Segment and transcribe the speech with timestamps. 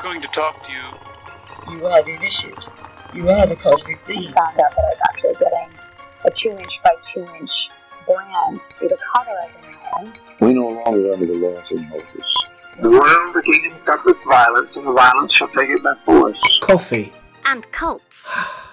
[0.00, 1.76] We're going to talk to you.
[1.76, 2.56] You are the initiate.
[3.12, 4.28] You are the cosmic being.
[4.28, 5.68] I found out that I was actually getting
[6.24, 7.68] a two inch by two inch
[8.06, 10.14] brand through the cover as a man.
[10.40, 12.34] We no longer under the laws of Moses.
[12.80, 16.38] The world the kingdom suffereth violence, and the violence shall take it by force.
[16.62, 17.12] Coffee.
[17.44, 18.30] and cults.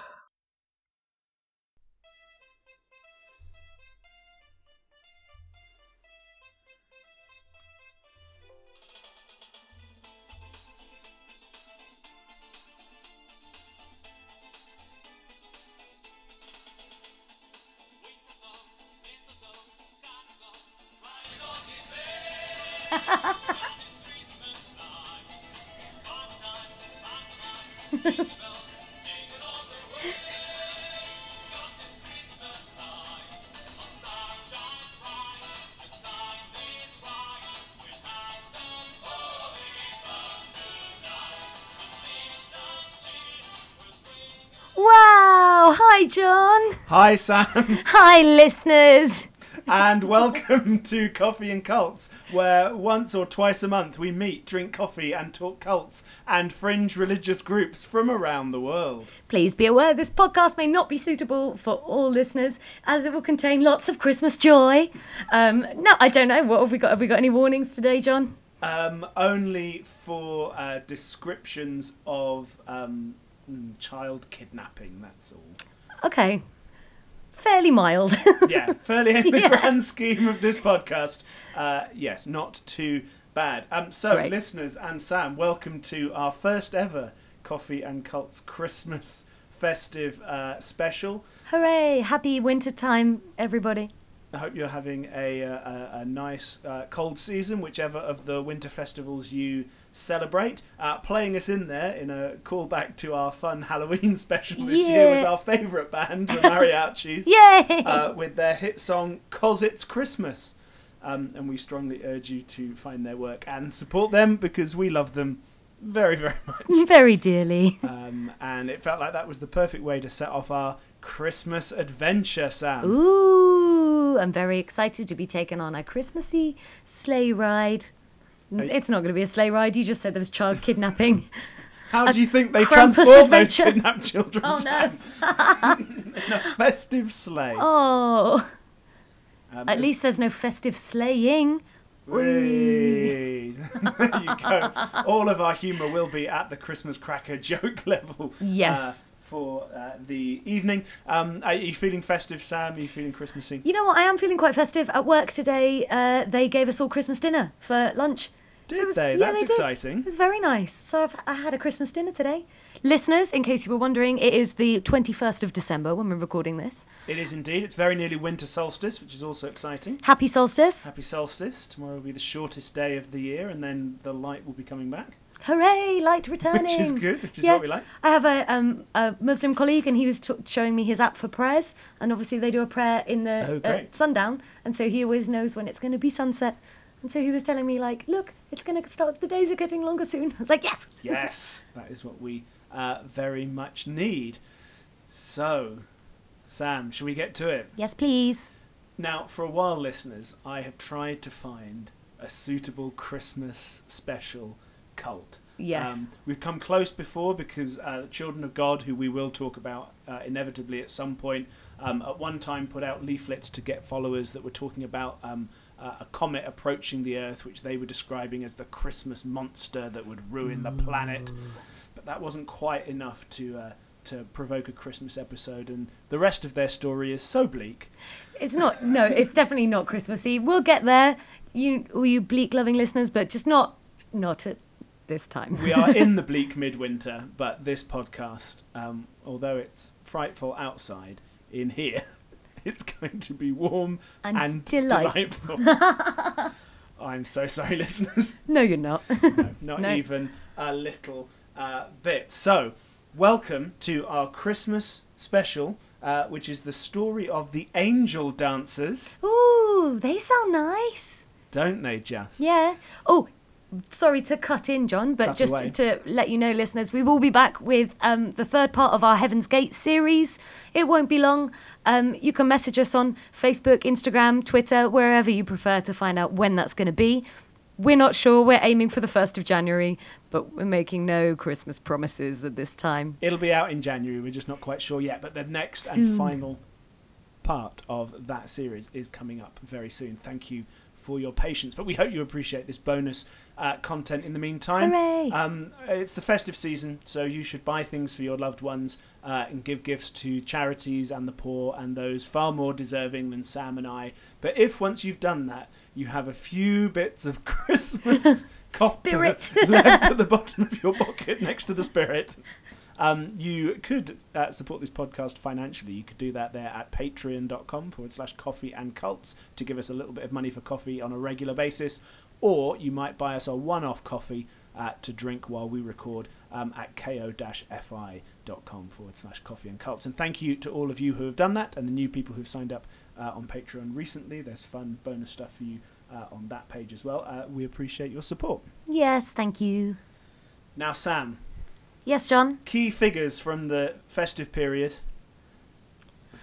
[46.08, 46.72] John.
[46.86, 49.28] Hi, Sam, Hi, listeners.
[49.66, 54.72] and welcome to Coffee and Cults, where once or twice a month we meet, drink
[54.72, 59.06] coffee, and talk cults and fringe religious groups from around the world.
[59.28, 63.20] Please be aware this podcast may not be suitable for all listeners, as it will
[63.20, 64.88] contain lots of Christmas joy.
[65.30, 66.42] Um, no, I don't know.
[66.44, 66.90] What have we got?
[66.90, 68.34] Have we got any warnings today, John?
[68.62, 73.14] Um, only for uh, descriptions of um,
[73.50, 75.67] mm, child kidnapping, that's all.
[76.04, 76.42] Okay.
[77.32, 78.16] Fairly mild.
[78.48, 79.48] yeah, fairly in the Yeah.
[79.48, 81.22] grand scheme of this podcast.
[81.56, 83.02] Uh, yes, not too
[83.34, 83.64] bad.
[83.70, 84.30] Um, so, Great.
[84.30, 87.12] listeners and Sam, welcome to our first ever
[87.44, 91.24] Coffee and Cults Christmas festive uh, special.
[91.50, 92.00] Hooray!
[92.00, 93.90] Happy winter time, everybody.
[94.32, 98.42] I hope you're having a, uh, a, a nice uh, cold season, whichever of the
[98.42, 99.64] winter festivals you
[99.98, 100.62] celebrate.
[100.78, 105.10] Uh, playing us in there in a callback to our fun Halloween special this year
[105.10, 107.26] was our favourite band, the Mariachis.
[107.26, 107.82] Yay!
[107.84, 110.54] uh, with their hit song "Cause It's Christmas,"
[111.02, 114.88] um, and we strongly urge you to find their work and support them because we
[114.90, 115.42] love them
[115.80, 116.88] very, very much.
[116.88, 117.78] Very dearly.
[117.82, 121.70] Um, and it felt like that was the perfect way to set off our Christmas
[121.72, 122.84] adventure, Sam.
[122.84, 127.86] Ooh, I'm very excited to be taken on a Christmassy sleigh ride.
[128.52, 129.76] N- Are you- It's not going to be a sleigh ride.
[129.76, 131.28] You just said there was child kidnapping.
[131.90, 134.42] How do you think they transport those kidnapped children?
[134.46, 135.76] Oh, no.
[135.78, 137.56] In a festive sleigh.
[137.58, 138.46] Oh,
[139.52, 141.62] Um, at least there's no festive sleighing.
[142.06, 143.50] Whee!
[143.98, 144.70] there you go.
[145.06, 148.34] All of our humour will be at the Christmas cracker joke level.
[148.40, 149.04] Yes.
[149.28, 150.84] For uh, the evening.
[151.06, 152.74] Um, are you feeling festive, Sam?
[152.74, 153.60] Are you feeling Christmassy?
[153.64, 153.96] You know what?
[153.98, 154.88] I am feeling quite festive.
[154.90, 158.30] At work today, uh, they gave us all Christmas dinner for lunch.
[158.68, 159.12] Did it was- they?
[159.12, 159.98] Yeah, That's they did.
[159.98, 160.72] It was very nice.
[160.72, 162.44] So I've, I had a Christmas dinner today.
[162.82, 166.58] Listeners, in case you were wondering, it is the 21st of December when we're recording
[166.58, 166.84] this.
[167.06, 167.62] It is indeed.
[167.64, 170.00] It's very nearly winter solstice, which is also exciting.
[170.02, 170.84] Happy solstice.
[170.84, 171.66] Happy solstice.
[171.66, 174.64] Tomorrow will be the shortest day of the year, and then the light will be
[174.64, 176.62] coming back, Hooray, light returning.
[176.78, 177.54] which is good, which is Yeah.
[177.54, 177.84] what we like.
[178.02, 181.16] I have a, um, a Muslim colleague, and he was t- showing me his app
[181.16, 181.74] for prayers.
[182.00, 185.28] And obviously, they do a prayer in the Oh, uh, sundown, and so he always
[185.28, 186.56] knows when it's going to be sunset.
[187.02, 189.20] And so he was telling me, like, look, it's going to start.
[189.20, 190.32] The days are getting longer soon.
[190.38, 190.88] I was like, yes.
[191.02, 194.38] Yes, that is what we uh, very much need.
[195.06, 195.78] So,
[196.48, 197.70] Sam, shall we get to it?
[197.76, 198.50] Yes, please.
[198.98, 204.56] Now, for a while, listeners, I have tried to find a suitable Christmas special
[204.98, 205.38] cult.
[205.56, 205.94] Yes.
[205.94, 209.92] Um, we've come close before because uh, Children of God, who we will talk about
[210.06, 211.48] uh, inevitably at some point,
[211.80, 215.48] um, at one time put out leaflets to get followers that were talking about um,
[215.80, 220.06] uh, a comet approaching the Earth, which they were describing as the Christmas monster that
[220.06, 221.32] would ruin the planet.
[221.94, 223.58] But that wasn't quite enough to.
[223.58, 223.72] Uh,
[224.04, 227.90] to provoke a Christmas episode, and the rest of their story is so bleak.
[228.40, 228.82] It's not.
[228.82, 230.38] No, it's definitely not Christmassy.
[230.38, 231.18] We'll get there,
[231.52, 233.76] you all you bleak loving listeners, but just not
[234.10, 234.56] not at
[235.08, 235.58] this time.
[235.62, 241.20] we are in the bleak midwinter, but this podcast, um, although it's frightful outside,
[241.50, 242.02] in here,
[242.64, 245.56] it's going to be warm And and, delight- delightful.
[247.00, 248.36] I'm so sorry, listeners.
[248.46, 249.02] no, you're not.
[249.62, 249.94] Not No.
[249.94, 252.30] even a little uh, bit.
[252.32, 252.72] So,
[253.14, 259.16] welcome to our Christmas special, uh, which is the story of the angel dancers.
[259.24, 261.26] Ooh, they sound nice.
[261.50, 262.40] Don't they just?
[262.40, 262.74] Yeah.
[263.06, 263.28] Oh,
[263.90, 265.70] sorry to cut in, John, but just away.
[265.70, 269.04] to let you know, listeners, we will be back with um, the third part of
[269.04, 270.38] our Heaven's Gate series.
[270.74, 271.52] It won't be long.
[271.86, 276.32] Um, you can message us on Facebook, Instagram, Twitter, wherever you prefer to find out
[276.32, 277.24] when that's going to be.
[277.78, 278.42] we're not sure.
[278.42, 279.98] We're aiming for the 1st of January,
[280.30, 283.16] but we're making no Christmas promises at this time.
[283.20, 284.20] It'll be out in January.
[284.20, 285.22] We're just not quite sure yet.
[285.22, 286.08] But the next Soon.
[286.08, 286.58] and final
[287.42, 290.16] part of that series is coming up very soon.
[290.16, 290.66] Thank you
[291.08, 291.74] for your patience.
[291.74, 293.24] But we hope you appreciate this bonus
[293.56, 294.90] uh, content in the meantime.
[294.90, 295.30] Hooray!
[295.32, 299.46] Um, it's the festive season, so you should buy things for your loved ones uh,
[299.48, 303.78] and give gifts to charities and the poor and those far more deserving than Sam
[303.78, 304.12] and I.
[304.42, 308.44] But if once you've done that, you have a few bits of Christmas
[308.74, 309.50] Spirit.
[309.66, 312.36] left at the bottom of your pocket next to the spirit.
[312.98, 315.92] Um, you could uh, support this podcast financially.
[315.92, 319.88] You could do that there at patreon.com forward slash coffee and cults to give us
[319.88, 322.00] a little bit of money for coffee on a regular basis.
[322.40, 324.46] Or you might buy us a one off coffee
[324.76, 330.06] uh, to drink while we record um, at ko fi.com forward slash coffee and cults.
[330.06, 332.34] And thank you to all of you who have done that and the new people
[332.34, 332.86] who've signed up
[333.18, 334.40] uh, on Patreon recently.
[334.40, 335.78] There's fun bonus stuff for you
[336.12, 337.24] uh, on that page as well.
[337.26, 338.60] Uh, we appreciate your support.
[338.86, 339.96] Yes, thank you.
[340.76, 341.38] Now, Sam,
[342.08, 342.58] Yes, John?
[342.64, 344.94] key figures from the festive period.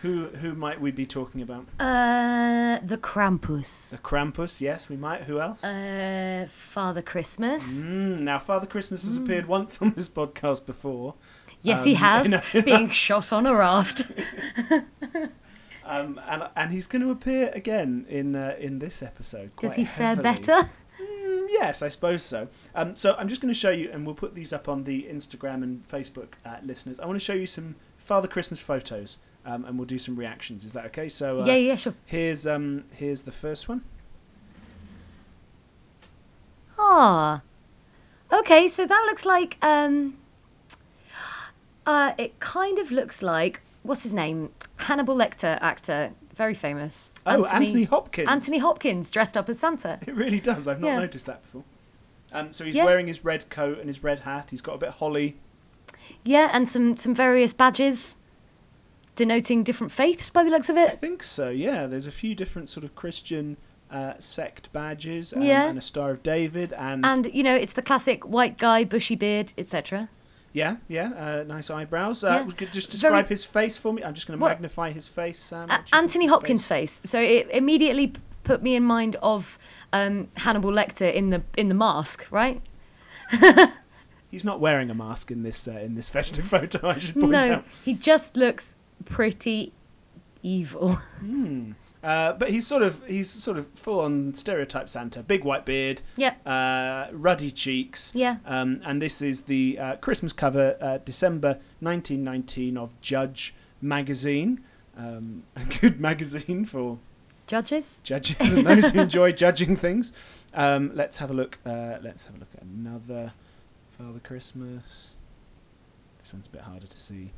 [0.03, 1.65] Who who might we be talking about?
[1.79, 3.89] Uh, the Krampus.
[3.89, 4.62] The Krampus.
[4.62, 5.23] Yes, we might.
[5.23, 5.63] Who else?
[5.63, 7.83] Uh, Father Christmas.
[7.83, 11.15] Mm, now, Father Christmas has appeared once on this podcast before.
[11.63, 14.06] Yes, he Um, has, in a- being shot on a raft.
[15.88, 19.51] Um, and and he's going to appear again in uh, in this episode.
[19.59, 20.68] Does he fare better?
[21.45, 22.47] Mm, yes, I suppose so.
[22.74, 25.03] Um, so I'm just going to show you, and we'll put these up on the
[25.03, 27.00] Instagram and Facebook uh, listeners.
[27.00, 30.65] I want to show you some Father Christmas photos, um, and we'll do some reactions.
[30.65, 31.09] Is that okay?
[31.09, 31.94] So uh, yeah, yeah, sure.
[32.06, 33.83] here's um here's the first one.
[36.77, 37.42] Ah.
[38.33, 40.18] Okay, so that looks like um
[41.86, 44.51] uh it kind of looks like what's his name?
[44.77, 47.11] Hannibal Lecter actor, very famous.
[47.25, 48.29] Oh, Anthony Hopkins.
[48.29, 49.99] Anthony Hopkins dressed up as Santa.
[50.05, 50.67] It really does.
[50.67, 50.99] I've not Yeah.
[50.99, 51.63] noticed that before.
[52.31, 52.85] Um, so he's Yeah.
[52.85, 54.49] wearing his red coat and his red hat.
[54.51, 55.37] He's got a bit of holly.
[56.23, 58.17] Yeah, and some some various badges
[59.15, 60.89] denoting different faiths by the looks of it.
[60.91, 61.49] I think so.
[61.49, 63.55] Yeah, there's a few different sort of Christian
[63.89, 65.69] uh, sect badges um, Yeah.
[65.69, 69.15] and a Star of David and, And you know, it's the classic white guy, bushy
[69.15, 70.09] beard, etc.
[70.56, 72.24] yeah, yeah, uh, nice eyebrows.
[72.24, 72.68] Uh, Yeah.
[72.72, 74.04] just Very- describe his face for me.
[74.04, 75.38] I'm just going to magnify his face.
[75.40, 75.69] Sam.
[75.69, 77.02] A- What's your- Anthony Hopkins' face.
[77.04, 78.13] So it immediately
[78.44, 79.60] put me in mind of
[79.92, 82.62] um, Hannibal Lecter in the in the mask, right?
[84.31, 86.90] He's not wearing a mask in this uh, in this festive photo.
[86.90, 87.66] I should point no, out.
[87.84, 88.75] he just looks
[89.06, 89.74] pretty
[90.44, 90.94] evil.
[91.19, 91.72] Hmm.
[92.06, 95.24] Uh, but he's sort of he's sort of full on stereotype Santa.
[95.24, 96.04] Big white beard.
[96.18, 96.46] Yep.
[96.46, 98.12] Uh, ruddy cheeks.
[98.13, 98.38] Yeah.
[98.46, 104.63] Um, and this is the uh, Christmas cover, uh, December 1919 of Judge magazine.
[104.96, 107.00] Um, a good magazine for
[107.48, 108.02] Judges.
[108.04, 110.13] judges and those who enjoy judging things.
[110.54, 111.57] Um, let's have a look.
[111.66, 113.34] Uh, let's have a look at another
[113.98, 114.84] Father Christmas.
[116.22, 117.31] This one's a bit harder to see.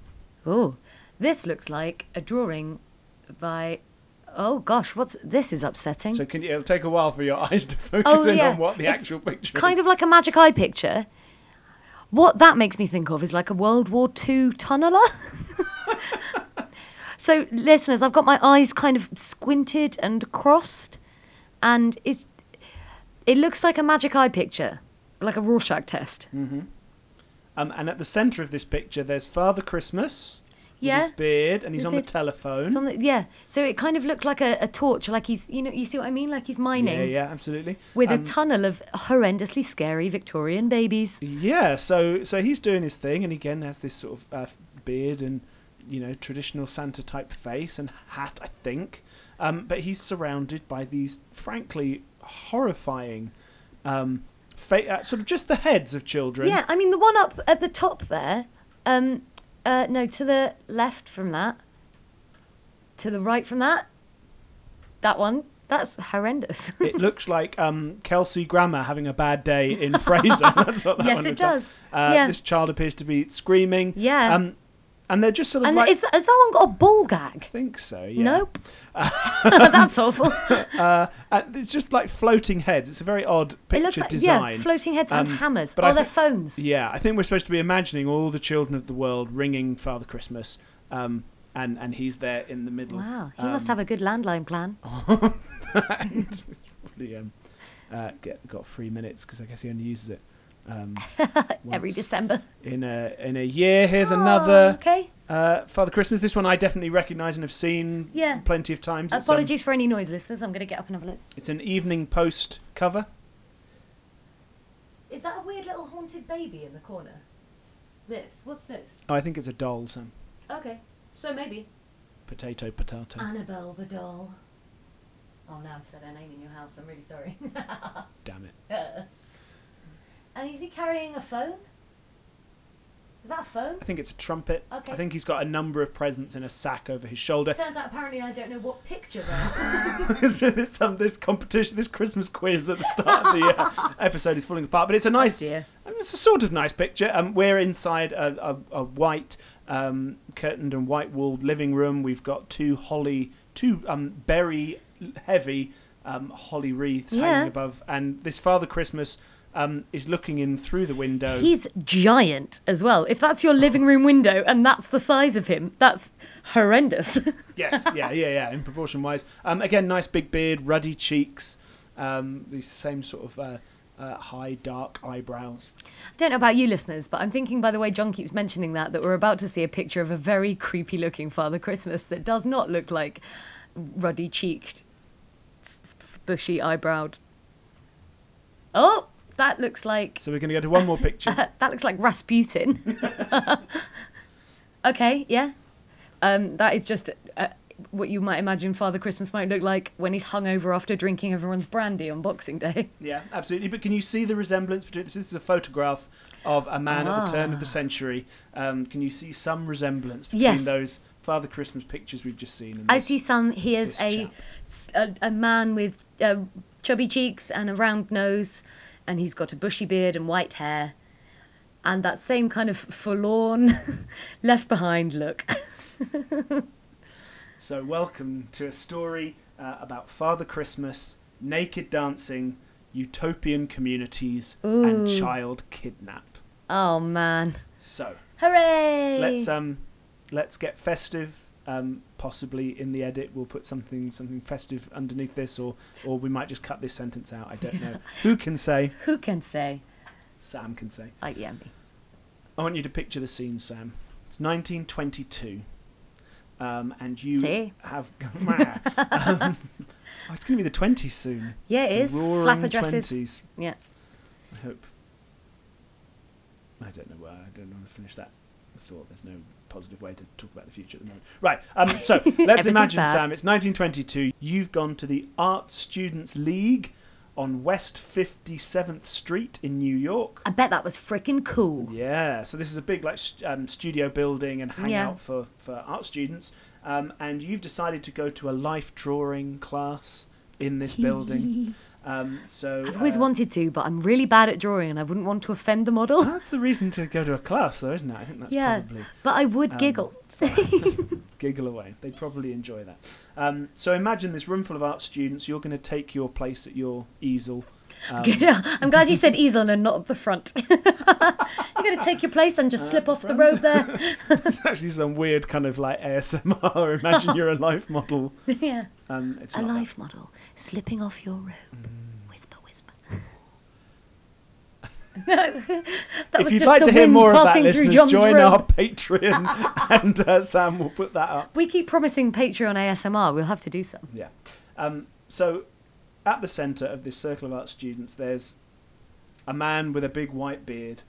[0.45, 0.75] Oh,
[1.19, 2.79] this looks like a drawing
[3.39, 3.79] by.
[4.35, 5.51] Oh gosh, what's this?
[5.53, 6.13] Is upsetting.
[6.15, 8.49] So can you, it'll take a while for your eyes to focus Oh, in yeah.
[8.49, 9.79] on what the It's actual picture kind is.
[9.79, 11.07] of like a magic eye picture.
[12.09, 15.05] What that makes me think of is like a World War II tunneler.
[17.17, 20.97] so, listeners, I've got my eyes kind of squinted and crossed,
[21.61, 22.25] and it's
[23.25, 24.79] it looks like a magic eye picture,
[25.19, 26.27] like a Rorschach test.
[26.33, 26.67] Um,
[27.75, 30.39] and at the centre of this picture, there's Father Christmas
[30.79, 31.07] Yeah.
[31.07, 32.75] his beard, and he's His on the telephone.
[32.77, 35.61] On the- yeah, so it kind of looked like a, a torch, like he's you
[35.63, 37.77] know you see what I mean, like he's mining Yeah, yeah, absolutely.
[37.95, 41.19] with a Um, tunnel of horrendously scary Victorian babies.
[41.21, 44.45] Yeah, so so he's doing his thing, and again has this sort of uh,
[44.85, 45.41] beard and
[45.89, 49.03] you know traditional Santa type face and hat, I think.
[49.39, 52.01] Um, but he's surrounded by these frankly
[52.51, 53.31] horrifying,
[53.85, 54.23] um,
[54.55, 56.47] fa- uh, sort of just the heads of children.
[56.47, 58.45] Yeah, I mean the one up at the top there.
[58.85, 59.23] Um,
[59.67, 61.59] uh, no, to the left from that.
[62.97, 63.87] To the right from that.
[65.01, 65.43] That one.
[65.67, 66.71] That's horrendous.
[66.79, 70.55] It looks like um, Kelsey Grammer having a bad day in Frasier.
[70.65, 71.53] That's what that Yes, one it looks like.
[71.53, 71.79] does.
[71.91, 72.27] Uh, Yeah.
[72.27, 73.93] This child appears to be screaming.
[73.97, 74.33] Yeah.
[74.33, 74.55] Um,
[75.09, 75.89] and they're just sort of and like.
[75.89, 77.31] is, has someone got a ball gag?
[77.43, 78.03] I think so.
[78.03, 78.23] Yeah.
[78.23, 78.59] Nope.
[79.43, 80.33] That's awful.
[80.77, 82.89] Uh, uh, it's just like floating heads.
[82.89, 84.53] It's a very odd picture it looks like design.
[84.53, 85.73] yeah, floating heads and Um, hammers.
[85.75, 86.59] but Oh, I they're phones.
[86.59, 89.75] Yeah, I think we're supposed to be imagining all the children of the world ringing
[89.75, 90.57] Father Christmas,
[90.91, 91.23] um,
[91.55, 92.97] and and he's there in the middle.
[92.97, 94.77] Wow, he must Um, have a good landline plan.
[95.71, 97.31] Probably, um,
[97.91, 100.21] uh, get, got three minutes because I guess he only uses it
[100.67, 100.95] um,
[101.71, 102.41] Every December.
[102.63, 103.87] in a in a year.
[103.87, 105.09] Here's Oh, another okay.
[105.29, 106.21] uh, Father Christmas.
[106.21, 108.41] This one I definitely recognise and have seen Yeah.
[108.45, 109.13] plenty of times.
[109.13, 110.41] Um, Apologies for any noise, listeners.
[110.43, 111.19] I'm going to get up and have a look.
[111.35, 113.05] It's an Evening Post cover.
[115.09, 117.21] Is that a weird little haunted baby in the corner?
[118.09, 118.41] This.
[118.43, 118.85] What's this?
[119.09, 120.11] Oh, I think it's a doll, Sam.
[120.51, 120.79] Okay,
[121.15, 121.65] so maybe.
[122.27, 123.19] Potato, potato.
[123.21, 124.33] Annabelle the doll.
[125.49, 126.77] Oh, now I've said her name in your house.
[126.77, 127.37] I'm really sorry.
[128.25, 128.53] Damn it.
[130.37, 131.53] and is he carrying a phone?
[133.23, 133.75] Is that a phone?
[133.81, 134.63] I think it's a trumpet.
[134.71, 134.93] Okay.
[134.93, 137.53] I think he's got a number of presents in a sack over his shoulder.
[137.53, 140.17] Turns out apparently I don't know what picture they are.
[140.21, 144.37] this, this, um, this competition, this Christmas quiz at the start of the uh, episode
[144.37, 145.65] is falling apart, but it's a nice, dear.
[145.85, 147.11] I mean, it's a sort of nice picture.
[147.13, 148.37] Um, we're inside a,
[148.71, 149.35] a, a white
[149.67, 152.03] um, curtained and white walled living room.
[152.03, 154.79] We've got two holly, two um, berry
[155.25, 155.73] heavy
[156.05, 157.25] um, holly wreaths Yeah.
[157.25, 159.17] hanging above, and this Father Christmas
[159.57, 161.39] um, is looking in through the window.
[161.39, 163.05] He's giant as well.
[163.05, 166.11] If that's your living room window and that's the size of him, that's
[166.53, 167.19] horrendous.
[167.55, 168.51] yes, yeah, yeah, yeah.
[168.51, 171.57] In proportion wise, um, again, nice big beard, ruddy cheeks,
[171.97, 173.57] um, these same sort of uh,
[173.97, 175.71] uh, high dark eyebrows.
[175.83, 178.73] I don't know about you listeners, but I'm thinking by the way John keeps mentioning
[178.73, 182.03] that that we're about to see a picture of a very creepy looking Father Christmas
[182.03, 183.21] that does not look like
[183.75, 184.83] ruddy cheeked,
[186.27, 187.17] bushy eyebrowed.
[188.75, 191.31] Oh, that looks like So we're going to go to one more picture.
[191.59, 192.99] that looks like Rasputin.
[194.85, 195.51] okay, yeah.
[196.21, 197.47] Um, that is just uh,
[197.91, 201.67] what you might imagine Father Christmas might look like when he's hungover after drinking everyone's
[201.67, 202.89] brandy on Boxing Day.
[202.99, 203.67] yeah, absolutely.
[203.67, 205.13] But can you see the resemblance between this?
[205.13, 206.07] This is a photograph
[206.45, 208.25] of a man at the turn of the century.
[208.53, 210.51] Um, can you see some resemblance between Ah.
[210.53, 210.65] Yes.
[210.65, 212.85] those Father Christmas pictures we've just seen?
[212.89, 213.05] I this?
[213.05, 213.51] see some.
[213.51, 214.29] He is a,
[214.95, 216.37] a a man with uh,
[216.81, 218.63] chubby cheeks and a round nose,
[219.07, 220.93] and he's got a bushy beard and white hair,
[221.83, 223.71] and that same kind of forlorn,
[224.43, 225.45] left behind look.
[227.59, 232.57] So welcome to a story uh, about Father Christmas, naked dancing,
[232.93, 236.37] utopian communities, and child kidnap.
[236.69, 237.55] oh man!
[237.79, 238.15] So.
[238.37, 239.17] Hooray!
[239.19, 239.79] let's um
[240.31, 245.59] let's get festive um possibly in the edit we'll put something something festive underneath this
[245.59, 248.91] or or we might just cut this sentence out i don't know who can say
[249.05, 249.81] Who can say?
[250.39, 251.59] sam can say Like yeah, me.
[252.57, 253.93] i want you to picture the scene sam
[254.27, 255.61] it's 1922
[256.59, 257.73] um and you See?
[257.83, 258.07] have
[259.11, 259.57] um,
[260.29, 262.11] oh, it's going to be the 20s soon Yeah, it is.
[262.11, 263.09] Flapper dresses.
[263.11, 263.41] 20s.
[263.57, 263.73] Yeah.
[264.53, 264.85] i hope
[266.81, 268.31] i don't know why i don't want to finish that
[268.79, 269.33] thought there's no
[269.77, 272.97] positive way to talk about the future at the moment right um so let's imagine
[272.97, 273.11] bad.
[273.13, 276.91] sam it's 1922 you've gone to the art students league
[277.37, 281.87] on west 57th street in new york I bet that was freaking cool.
[281.91, 285.15] yeah so this is a big like um, studio building and hangout Yeah.
[285.15, 286.53] for for art students
[286.83, 290.25] um, and you've decided to go to a life drawing class
[290.59, 291.75] in this building
[292.07, 295.03] um, so I've always uh, wanted to, but I'm really bad at drawing, and I
[295.03, 296.23] wouldn't want to offend the model.
[296.23, 298.15] That's the reason to go to a class, though, isn't it?
[298.15, 300.13] I think that's yeah, probably but I would um, giggle.
[301.39, 301.95] giggle away.
[301.99, 302.97] They'd probably enjoy that.
[303.35, 305.49] Um, so imagine this room full of art students.
[305.49, 307.65] You're going to take your place at your easel.
[308.11, 308.41] Um, Good.
[308.43, 310.53] I'm glad you said easel and not up the front.
[310.69, 313.85] You're going to take your place and just slip off the road there.
[314.29, 316.99] it's actually some weird kind of like ASMR.
[316.99, 318.33] Imagine you're a life model.
[318.47, 318.85] yeah.
[319.09, 319.73] Um, it's A not that.
[319.73, 321.51] life model slipping off your robe.
[322.29, 322.93] Whisper, whisper.
[325.27, 325.85] no, that
[326.39, 328.11] If was you'd just like the to hear more of that, passing through listeners, John's
[328.11, 328.53] join robe.
[328.53, 329.73] our Patreon,
[330.03, 331.55] and uh, Sam will put that up.
[331.55, 333.33] We keep promising Patreon ASMR.
[333.33, 334.07] We'll have to do some.
[334.13, 334.27] Yeah.
[334.77, 335.63] Um, so,
[336.27, 338.55] at the centre of this circle of art students, there's
[339.47, 341.01] a man with a big white beard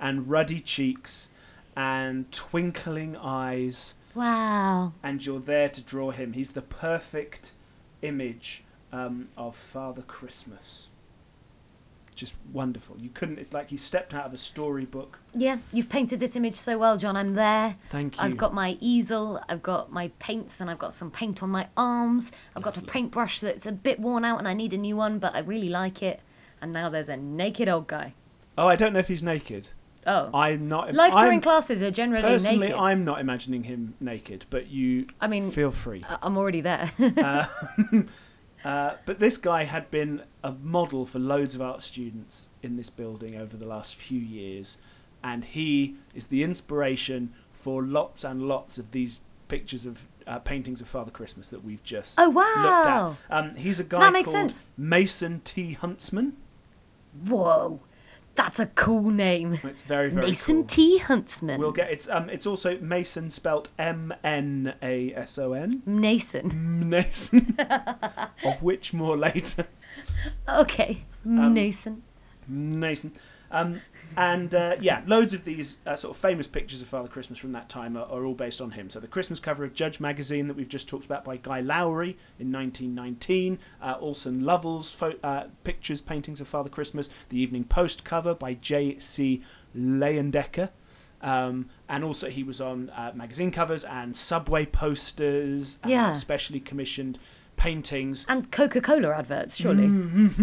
[0.00, 1.28] and ruddy cheeks
[1.76, 4.92] and twinkling eyes, Wow.
[5.02, 6.32] and you're there to draw him.
[6.32, 7.52] He's the perfect
[8.02, 10.85] image um, of Father Christmas.
[12.16, 12.96] Just wonderful.
[12.98, 13.38] You couldn't.
[13.38, 15.18] It's like you stepped out of a storybook.
[15.34, 17.14] Yeah, you've painted this image so well, John.
[17.14, 17.76] I'm there.
[17.90, 18.22] Thank you.
[18.22, 21.68] I've got my easel, I've got my paints, and I've got some paint on my
[21.76, 22.32] arms.
[22.56, 25.18] I've got a paintbrush that's a bit worn out and I need a new one,
[25.18, 26.20] but I really like it.
[26.62, 28.14] And now there's a naked old guy.
[28.56, 29.68] Oh, I don't know if he's naked.
[30.06, 30.30] Oh.
[30.32, 30.94] I'm not.
[30.94, 32.76] Life drawing classes are generally Personally, naked.
[32.76, 36.04] I'm not imagining him naked, but you I mean, feel free.
[36.22, 36.90] I'm already there.
[36.98, 37.46] Uh,
[38.66, 42.90] uh, but this guy had been a model for loads of art students in this
[42.90, 44.76] building over the last few years,
[45.22, 50.80] and he is the inspiration for lots and lots of these pictures of uh, paintings
[50.80, 53.16] of Father Christmas that we've just Oh, looked wow.
[53.30, 53.36] at.
[53.38, 54.66] Um, he's a guy That makes called sense.
[54.76, 55.72] Mason T.
[55.74, 56.36] Huntsman.
[57.26, 57.80] Whoa.
[58.36, 59.58] That's a cool name.
[59.64, 60.64] It's very very Mason cool.
[60.66, 60.98] T.
[60.98, 61.58] Huntsman.
[61.60, 65.82] We'll get it's um it's also Mason spelt M N A S O N.
[65.86, 66.88] Nason.
[66.88, 67.56] Mason.
[68.44, 69.66] of which more later.
[70.48, 71.04] Okay.
[71.24, 72.02] Um, Nason.
[72.46, 73.12] Mason.
[73.50, 73.80] Um,
[74.16, 77.52] and uh, yeah, loads of these uh, sort of famous pictures of Father Christmas from
[77.52, 78.90] that time are, are all based on him.
[78.90, 82.16] So the Christmas cover of Judge magazine that we've just talked about by Guy Lowry
[82.40, 88.04] in 1919, uh, Orson Lowell's pho- uh, pictures, paintings of Father Christmas, the Evening Post
[88.04, 89.42] cover by J.C.
[89.76, 90.70] Leyendecker.
[91.22, 96.12] Um, and also, he was on uh, magazine covers and subway posters, and Yeah.
[96.12, 97.18] specially commissioned
[97.56, 98.26] paintings.
[98.28, 99.88] And Coca Cola adverts, surely.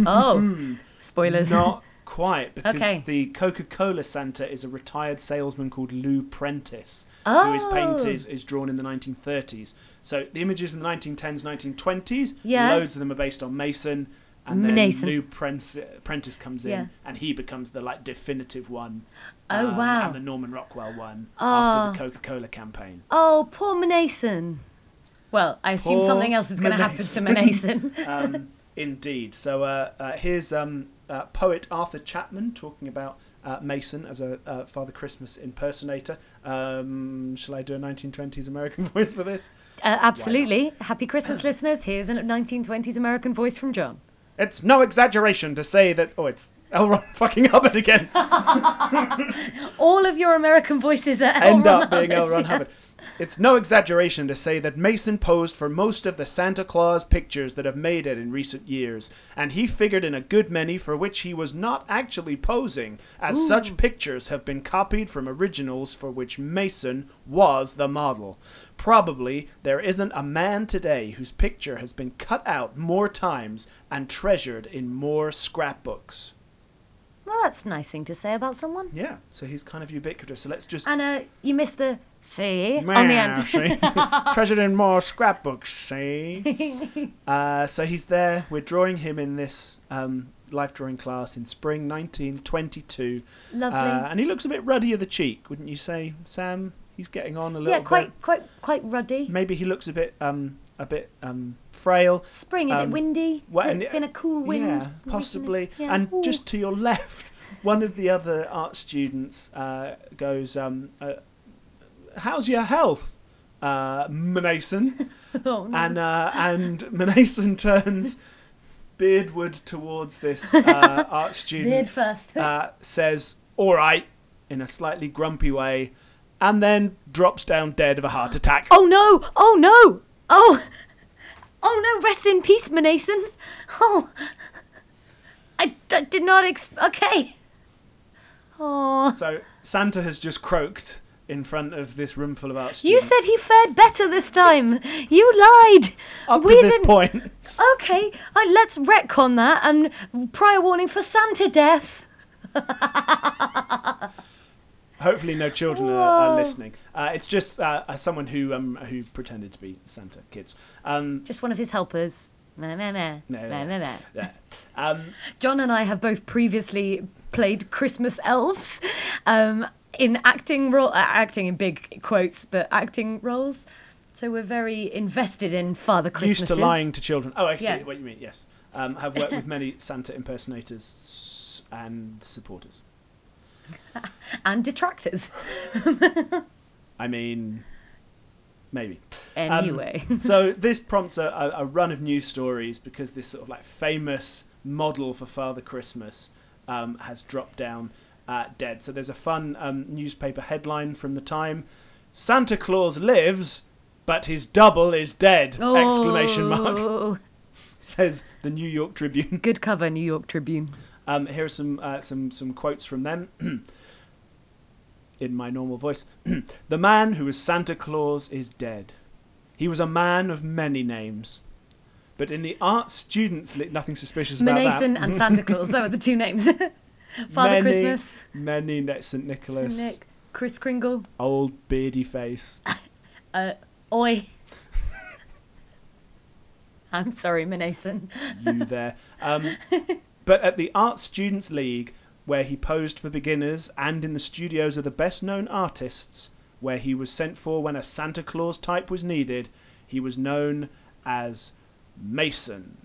[0.06, 1.52] oh, spoilers.
[1.52, 3.04] Not quite, because Okay.
[3.06, 7.72] the Coca Cola Santa is a retired salesman called Lou Prentice, who is Oh.
[7.74, 9.74] painted, is drawn in the 1930s.
[10.02, 12.74] So the images in the 1910s, 1920s, Yeah.
[12.76, 14.08] loads of them are based on Mason.
[14.46, 15.08] And then Mason.
[15.08, 16.86] Lou Prentice, Prentice comes in, Yeah.
[17.06, 19.04] and he becomes the like definitive one.
[19.50, 20.08] Oh, um, wow.
[20.08, 21.92] And the Norman Rockwell one Ah.
[21.92, 23.04] after the Coca Cola campaign.
[23.10, 24.60] Oh, poor Mason.
[25.32, 27.94] Well, I assume Poor something else is going to happen to Mason.
[28.06, 29.34] um, indeed.
[29.34, 34.40] So uh, uh, here's um, uh, poet Arthur Chapman talking about uh, Mason as a
[34.48, 36.18] uh, Father Christmas impersonator.
[36.44, 39.52] Um, shall I do a 1920s American voice for this?
[39.84, 40.74] uh, absolutely.
[40.82, 41.84] Happy Christmas, listeners.
[41.84, 44.00] Here's a 1920s American voice from John.
[44.40, 46.14] It's no exaggeration to say that.
[46.18, 46.90] Oh, it's L.
[46.90, 48.10] Ron fucking Hubbard again.
[49.78, 51.44] All of your American voices are L.
[51.44, 52.10] End Ron up being.
[52.10, 52.48] Hubbard, yeah.
[52.48, 52.68] Hubbard.
[53.20, 57.56] It's no exaggeration to say that Mason posed for most of the Santa Claus pictures
[57.56, 60.98] that have made it in recent years, and he figured in a good many for
[60.98, 66.10] which he was not actually posing, as such pictures have been copied from originals for
[66.10, 68.40] which Mason was the model.
[68.78, 74.10] Probably there isn't a man today whose picture has been cut out more times and
[74.10, 76.34] treasured in more scrapbooks.
[77.26, 78.90] Well, that's a nice thing to say about someone.
[78.94, 80.42] Yeah, so he's kind of ubiquitous.
[80.42, 83.44] So let's just And uh, you missed the see on the end.
[83.48, 83.78] see?
[84.34, 87.14] Treasured in more scrapbooks, see?
[87.28, 88.46] uh, so he's there.
[88.50, 93.22] We're drawing him in this um, life drawing class in spring 1922.
[93.54, 93.80] Lovely.
[93.80, 96.74] Uh, and he looks a bit ruddy of the cheek, wouldn't you say, Sam?
[96.96, 97.88] He's getting on a little yeah, bit.
[97.88, 99.28] quite, quite, quite ruddy.
[99.30, 102.24] Maybe he looks a bit, um, a bit um, frail.
[102.30, 103.44] Spring, is Um, it windy?
[103.50, 104.84] well, Has and it been a cool wind?
[104.84, 105.72] Yeah, possibly.
[105.80, 106.22] yeah, And ooh.
[106.24, 107.32] just to your left,
[107.64, 111.14] one of the other art students uh, goes, um, uh,
[112.18, 113.16] "How's your health,
[113.62, 115.10] uh, Mnason?"
[115.46, 115.76] Oh, no.
[115.78, 118.18] and uh, and Mnason turns
[119.00, 122.38] beardward towards this uh, art Beard first.
[122.38, 124.06] uh, says, "All right,"
[124.50, 125.92] in a slightly grumpy way,
[126.40, 128.68] and then drops down dead of a heart attack.
[128.72, 129.28] Oh no!
[129.36, 130.02] Oh no!
[130.30, 130.62] Oh!
[131.64, 132.08] Oh no!
[132.08, 133.24] Rest in peace, Manason.
[133.82, 134.10] Oh,
[135.58, 136.70] I, I did not ex.
[136.84, 137.38] Okay.
[138.60, 143.00] Oh, So Santa has just croaked in front of this room full of art you
[143.00, 144.80] said he fared better this time.
[145.10, 145.94] You lied.
[146.28, 146.86] up we to this didn't.
[146.88, 147.32] point.
[147.76, 149.90] Okay, uh, let's retcon that and
[150.34, 152.08] prior warning for Santa death.
[155.00, 156.74] Hopefully, no children are, are listening.
[156.96, 160.56] Uh, it's just uh, uh, someone who um, who pretended to be Santa kids.
[160.86, 162.30] Um, Just one of his helpers.
[162.58, 163.20] Meh, meh, meh.
[163.30, 163.98] No, Meh, meh, meh.
[164.14, 164.30] yeah.
[164.76, 168.80] um, John and I have both previously played Christmas elves
[169.26, 169.66] um,
[169.98, 173.66] in acting role, uh, acting in big quotes, but acting roles.
[174.14, 176.42] So we're very invested in Father Christmas.
[176.42, 177.34] used to lying to children.
[177.36, 177.82] Oh, I see Yeah.
[177.84, 178.18] what you mean.
[178.20, 182.84] Yes, um, have worked with many Santa impersonators and supporters.
[184.46, 185.32] and detractors.
[187.00, 187.64] I mean,
[188.74, 189.00] maybe.
[189.38, 193.50] Um, Anyway, so this prompts a, a, run of news stories because this sort of
[193.50, 196.30] like famous model for Father Christmas
[196.68, 197.92] um, has dropped down
[198.28, 198.84] uh, dead.
[198.84, 201.66] So there's a fun um, newspaper headline from the time:
[202.12, 203.62] "Santa Claus lives,
[204.06, 206.78] but his double is dead!" Exclamation mark.
[206.80, 207.20] Oh,
[207.80, 209.40] Says the New York Tribune.
[209.42, 210.74] Good cover, New York Tribune.
[211.06, 213.30] Um, here are some uh, some some quotes from them.
[215.24, 216.06] In my normal voice,
[216.70, 218.92] the man who was Santa Claus is dead.
[219.56, 221.40] He was a man of many names,
[222.18, 225.04] but in the art students, li- nothing suspicious about Manason that.
[225.04, 225.70] and Santa Claus.
[225.70, 226.48] those were the two names.
[227.30, 232.60] Father Many- Christmas, Many ne- St Nicholas, Nick, Chris Kringle, old beardy face.
[233.34, 233.54] uh,
[233.94, 234.26] Oi.
[236.92, 238.10] I'm sorry, Manason.
[238.46, 238.96] you there.
[239.22, 239.56] Um,
[240.26, 241.94] but at the Art Students League,
[242.26, 246.78] where he posed for beginners, and in the studios of the best known artists, where
[246.78, 249.50] he was sent for when a Santa Claus type was needed,
[249.86, 250.70] he was known
[251.06, 251.52] as
[252.02, 252.78] Mason.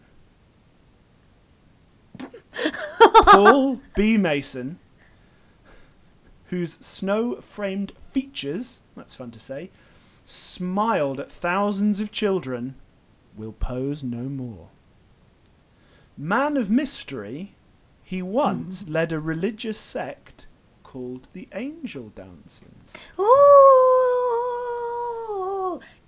[3.26, 4.16] Paul B.
[4.16, 4.78] Mason,
[6.46, 9.70] whose snow framed features, that's fun to say,
[10.24, 12.74] smiled at thousands of children,
[13.36, 14.68] will pose no more.
[16.16, 17.54] Man of mystery,
[18.08, 20.46] he once led a religious sect
[20.82, 22.64] called the Angel Dancers.
[23.20, 23.24] Ooh.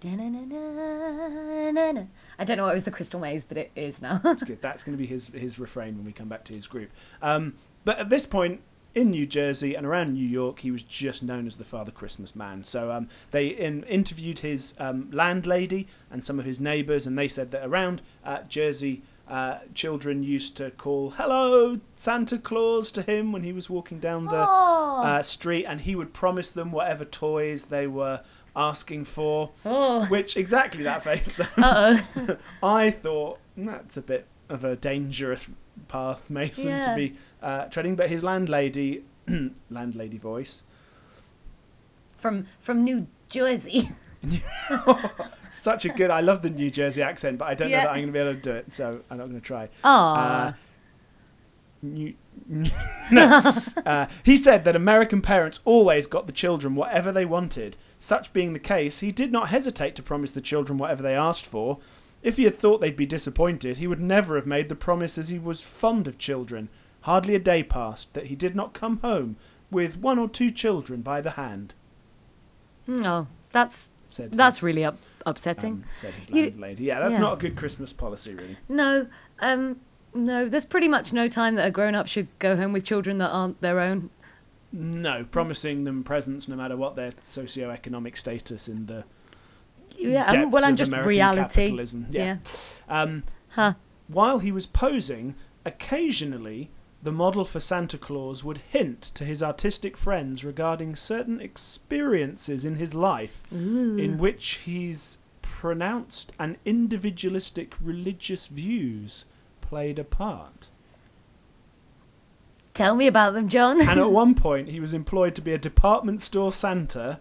[0.01, 2.05] Da-na-na-na-na-na.
[2.39, 4.17] I don't know what was the Crystal Maze, but it is now.
[4.17, 4.57] Good.
[4.63, 6.89] That's going to be his his refrain when we come back to his group.
[7.21, 8.63] Um, but at this point
[8.95, 12.35] in New Jersey and around New York, he was just known as the Father Christmas
[12.35, 12.65] Man.
[12.65, 17.29] So um, they in, interviewed his um, landlady and some of his neighbours, and they
[17.29, 19.03] said that around uh, Jersey.
[19.31, 24.25] Uh, children used to call "Hello, Santa Claus" to him when he was walking down
[24.25, 25.03] the Oh.
[25.05, 28.23] uh, street, and he would promise them whatever toys they were
[28.57, 29.51] asking for.
[29.65, 30.05] Oh.
[30.07, 31.41] Which exactly that face.
[31.57, 35.49] I thought "Mm, that's a bit of a dangerous
[35.87, 36.89] path, Mason, Yeah.
[36.89, 37.95] to be uh, treading.
[37.95, 39.05] But his landlady,
[39.71, 40.65] landlady voice,
[42.17, 43.89] from from New Jersey.
[45.51, 46.11] such a good.
[46.11, 48.19] I love the New Jersey accent, but I don't know that I'm going to be
[48.19, 49.69] able to do it, so I'm not going to try.
[49.85, 50.47] Aw.
[50.49, 50.53] Uh,
[51.83, 52.15] New,
[53.11, 53.55] no.
[53.87, 57.77] uh, he said that American parents always got the children whatever they wanted.
[57.99, 61.47] Such being the case, he did not hesitate to promise the children whatever they asked
[61.47, 61.79] for.
[62.23, 65.31] If he had thought they'd be disappointed, he would never have made the promise as
[65.31, 66.69] he was fond of children.
[67.03, 69.37] Hardly a day passed that he did not come home
[69.71, 71.73] with one or two children by the hand.
[72.87, 74.97] no, that's Said that's really up,
[75.27, 75.73] upsetting.
[75.73, 76.85] um, said his landlady.
[76.85, 77.21] Yeah, that's yeah.
[77.21, 78.57] not a good Christmas policy, really.
[78.69, 79.07] No,
[79.41, 79.81] um,
[80.15, 80.49] no.
[80.49, 83.31] There's pretty much no time that a grown up should go home with children that
[83.31, 84.11] aren't their own.
[84.73, 89.05] No, promising them presents no matter what their socio-economic status in the
[89.97, 91.63] Yeah, um, well, I'm just American reality.
[91.63, 92.07] capitalism.
[92.11, 92.37] Yeah.
[92.89, 93.75] Um, Huh.
[94.07, 95.35] while he was posing,
[95.67, 96.71] occasionally
[97.03, 102.77] the model for Santa Claus would hint to his artistic friends regarding certain experiences in
[102.77, 109.25] his life in which he's pronounced and individualistic religious views
[109.61, 110.69] played a part.
[112.75, 113.81] Tell me about them, John.
[113.81, 117.21] And at one point, he was employed to be a department store Santa,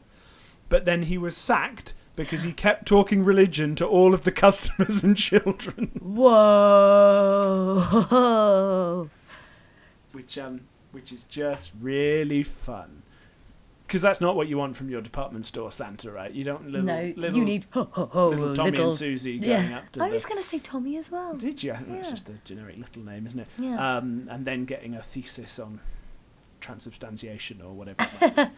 [0.68, 5.04] but then he was sacked because he kept talking religion to all of the customers
[5.04, 5.92] and children.
[6.02, 6.30] Whoa.
[10.12, 13.04] which um which is just really fun
[13.86, 16.32] because that's not what you want from your department store Santa, right?
[16.32, 18.89] You don't little no, little, you need ho ho ho little Tommy little.
[18.89, 19.78] and Susie going yeah.
[19.80, 21.34] up to I was going to say Tommy as well.
[21.36, 21.72] Did you?
[21.74, 22.10] That's Yeah.
[22.12, 23.48] just a generic little name, isn't it?
[23.58, 23.98] Yeah.
[23.98, 25.80] Um, and then getting a thesis on
[26.62, 27.98] transubstantiation or whatever.
[28.22, 28.54] it might be.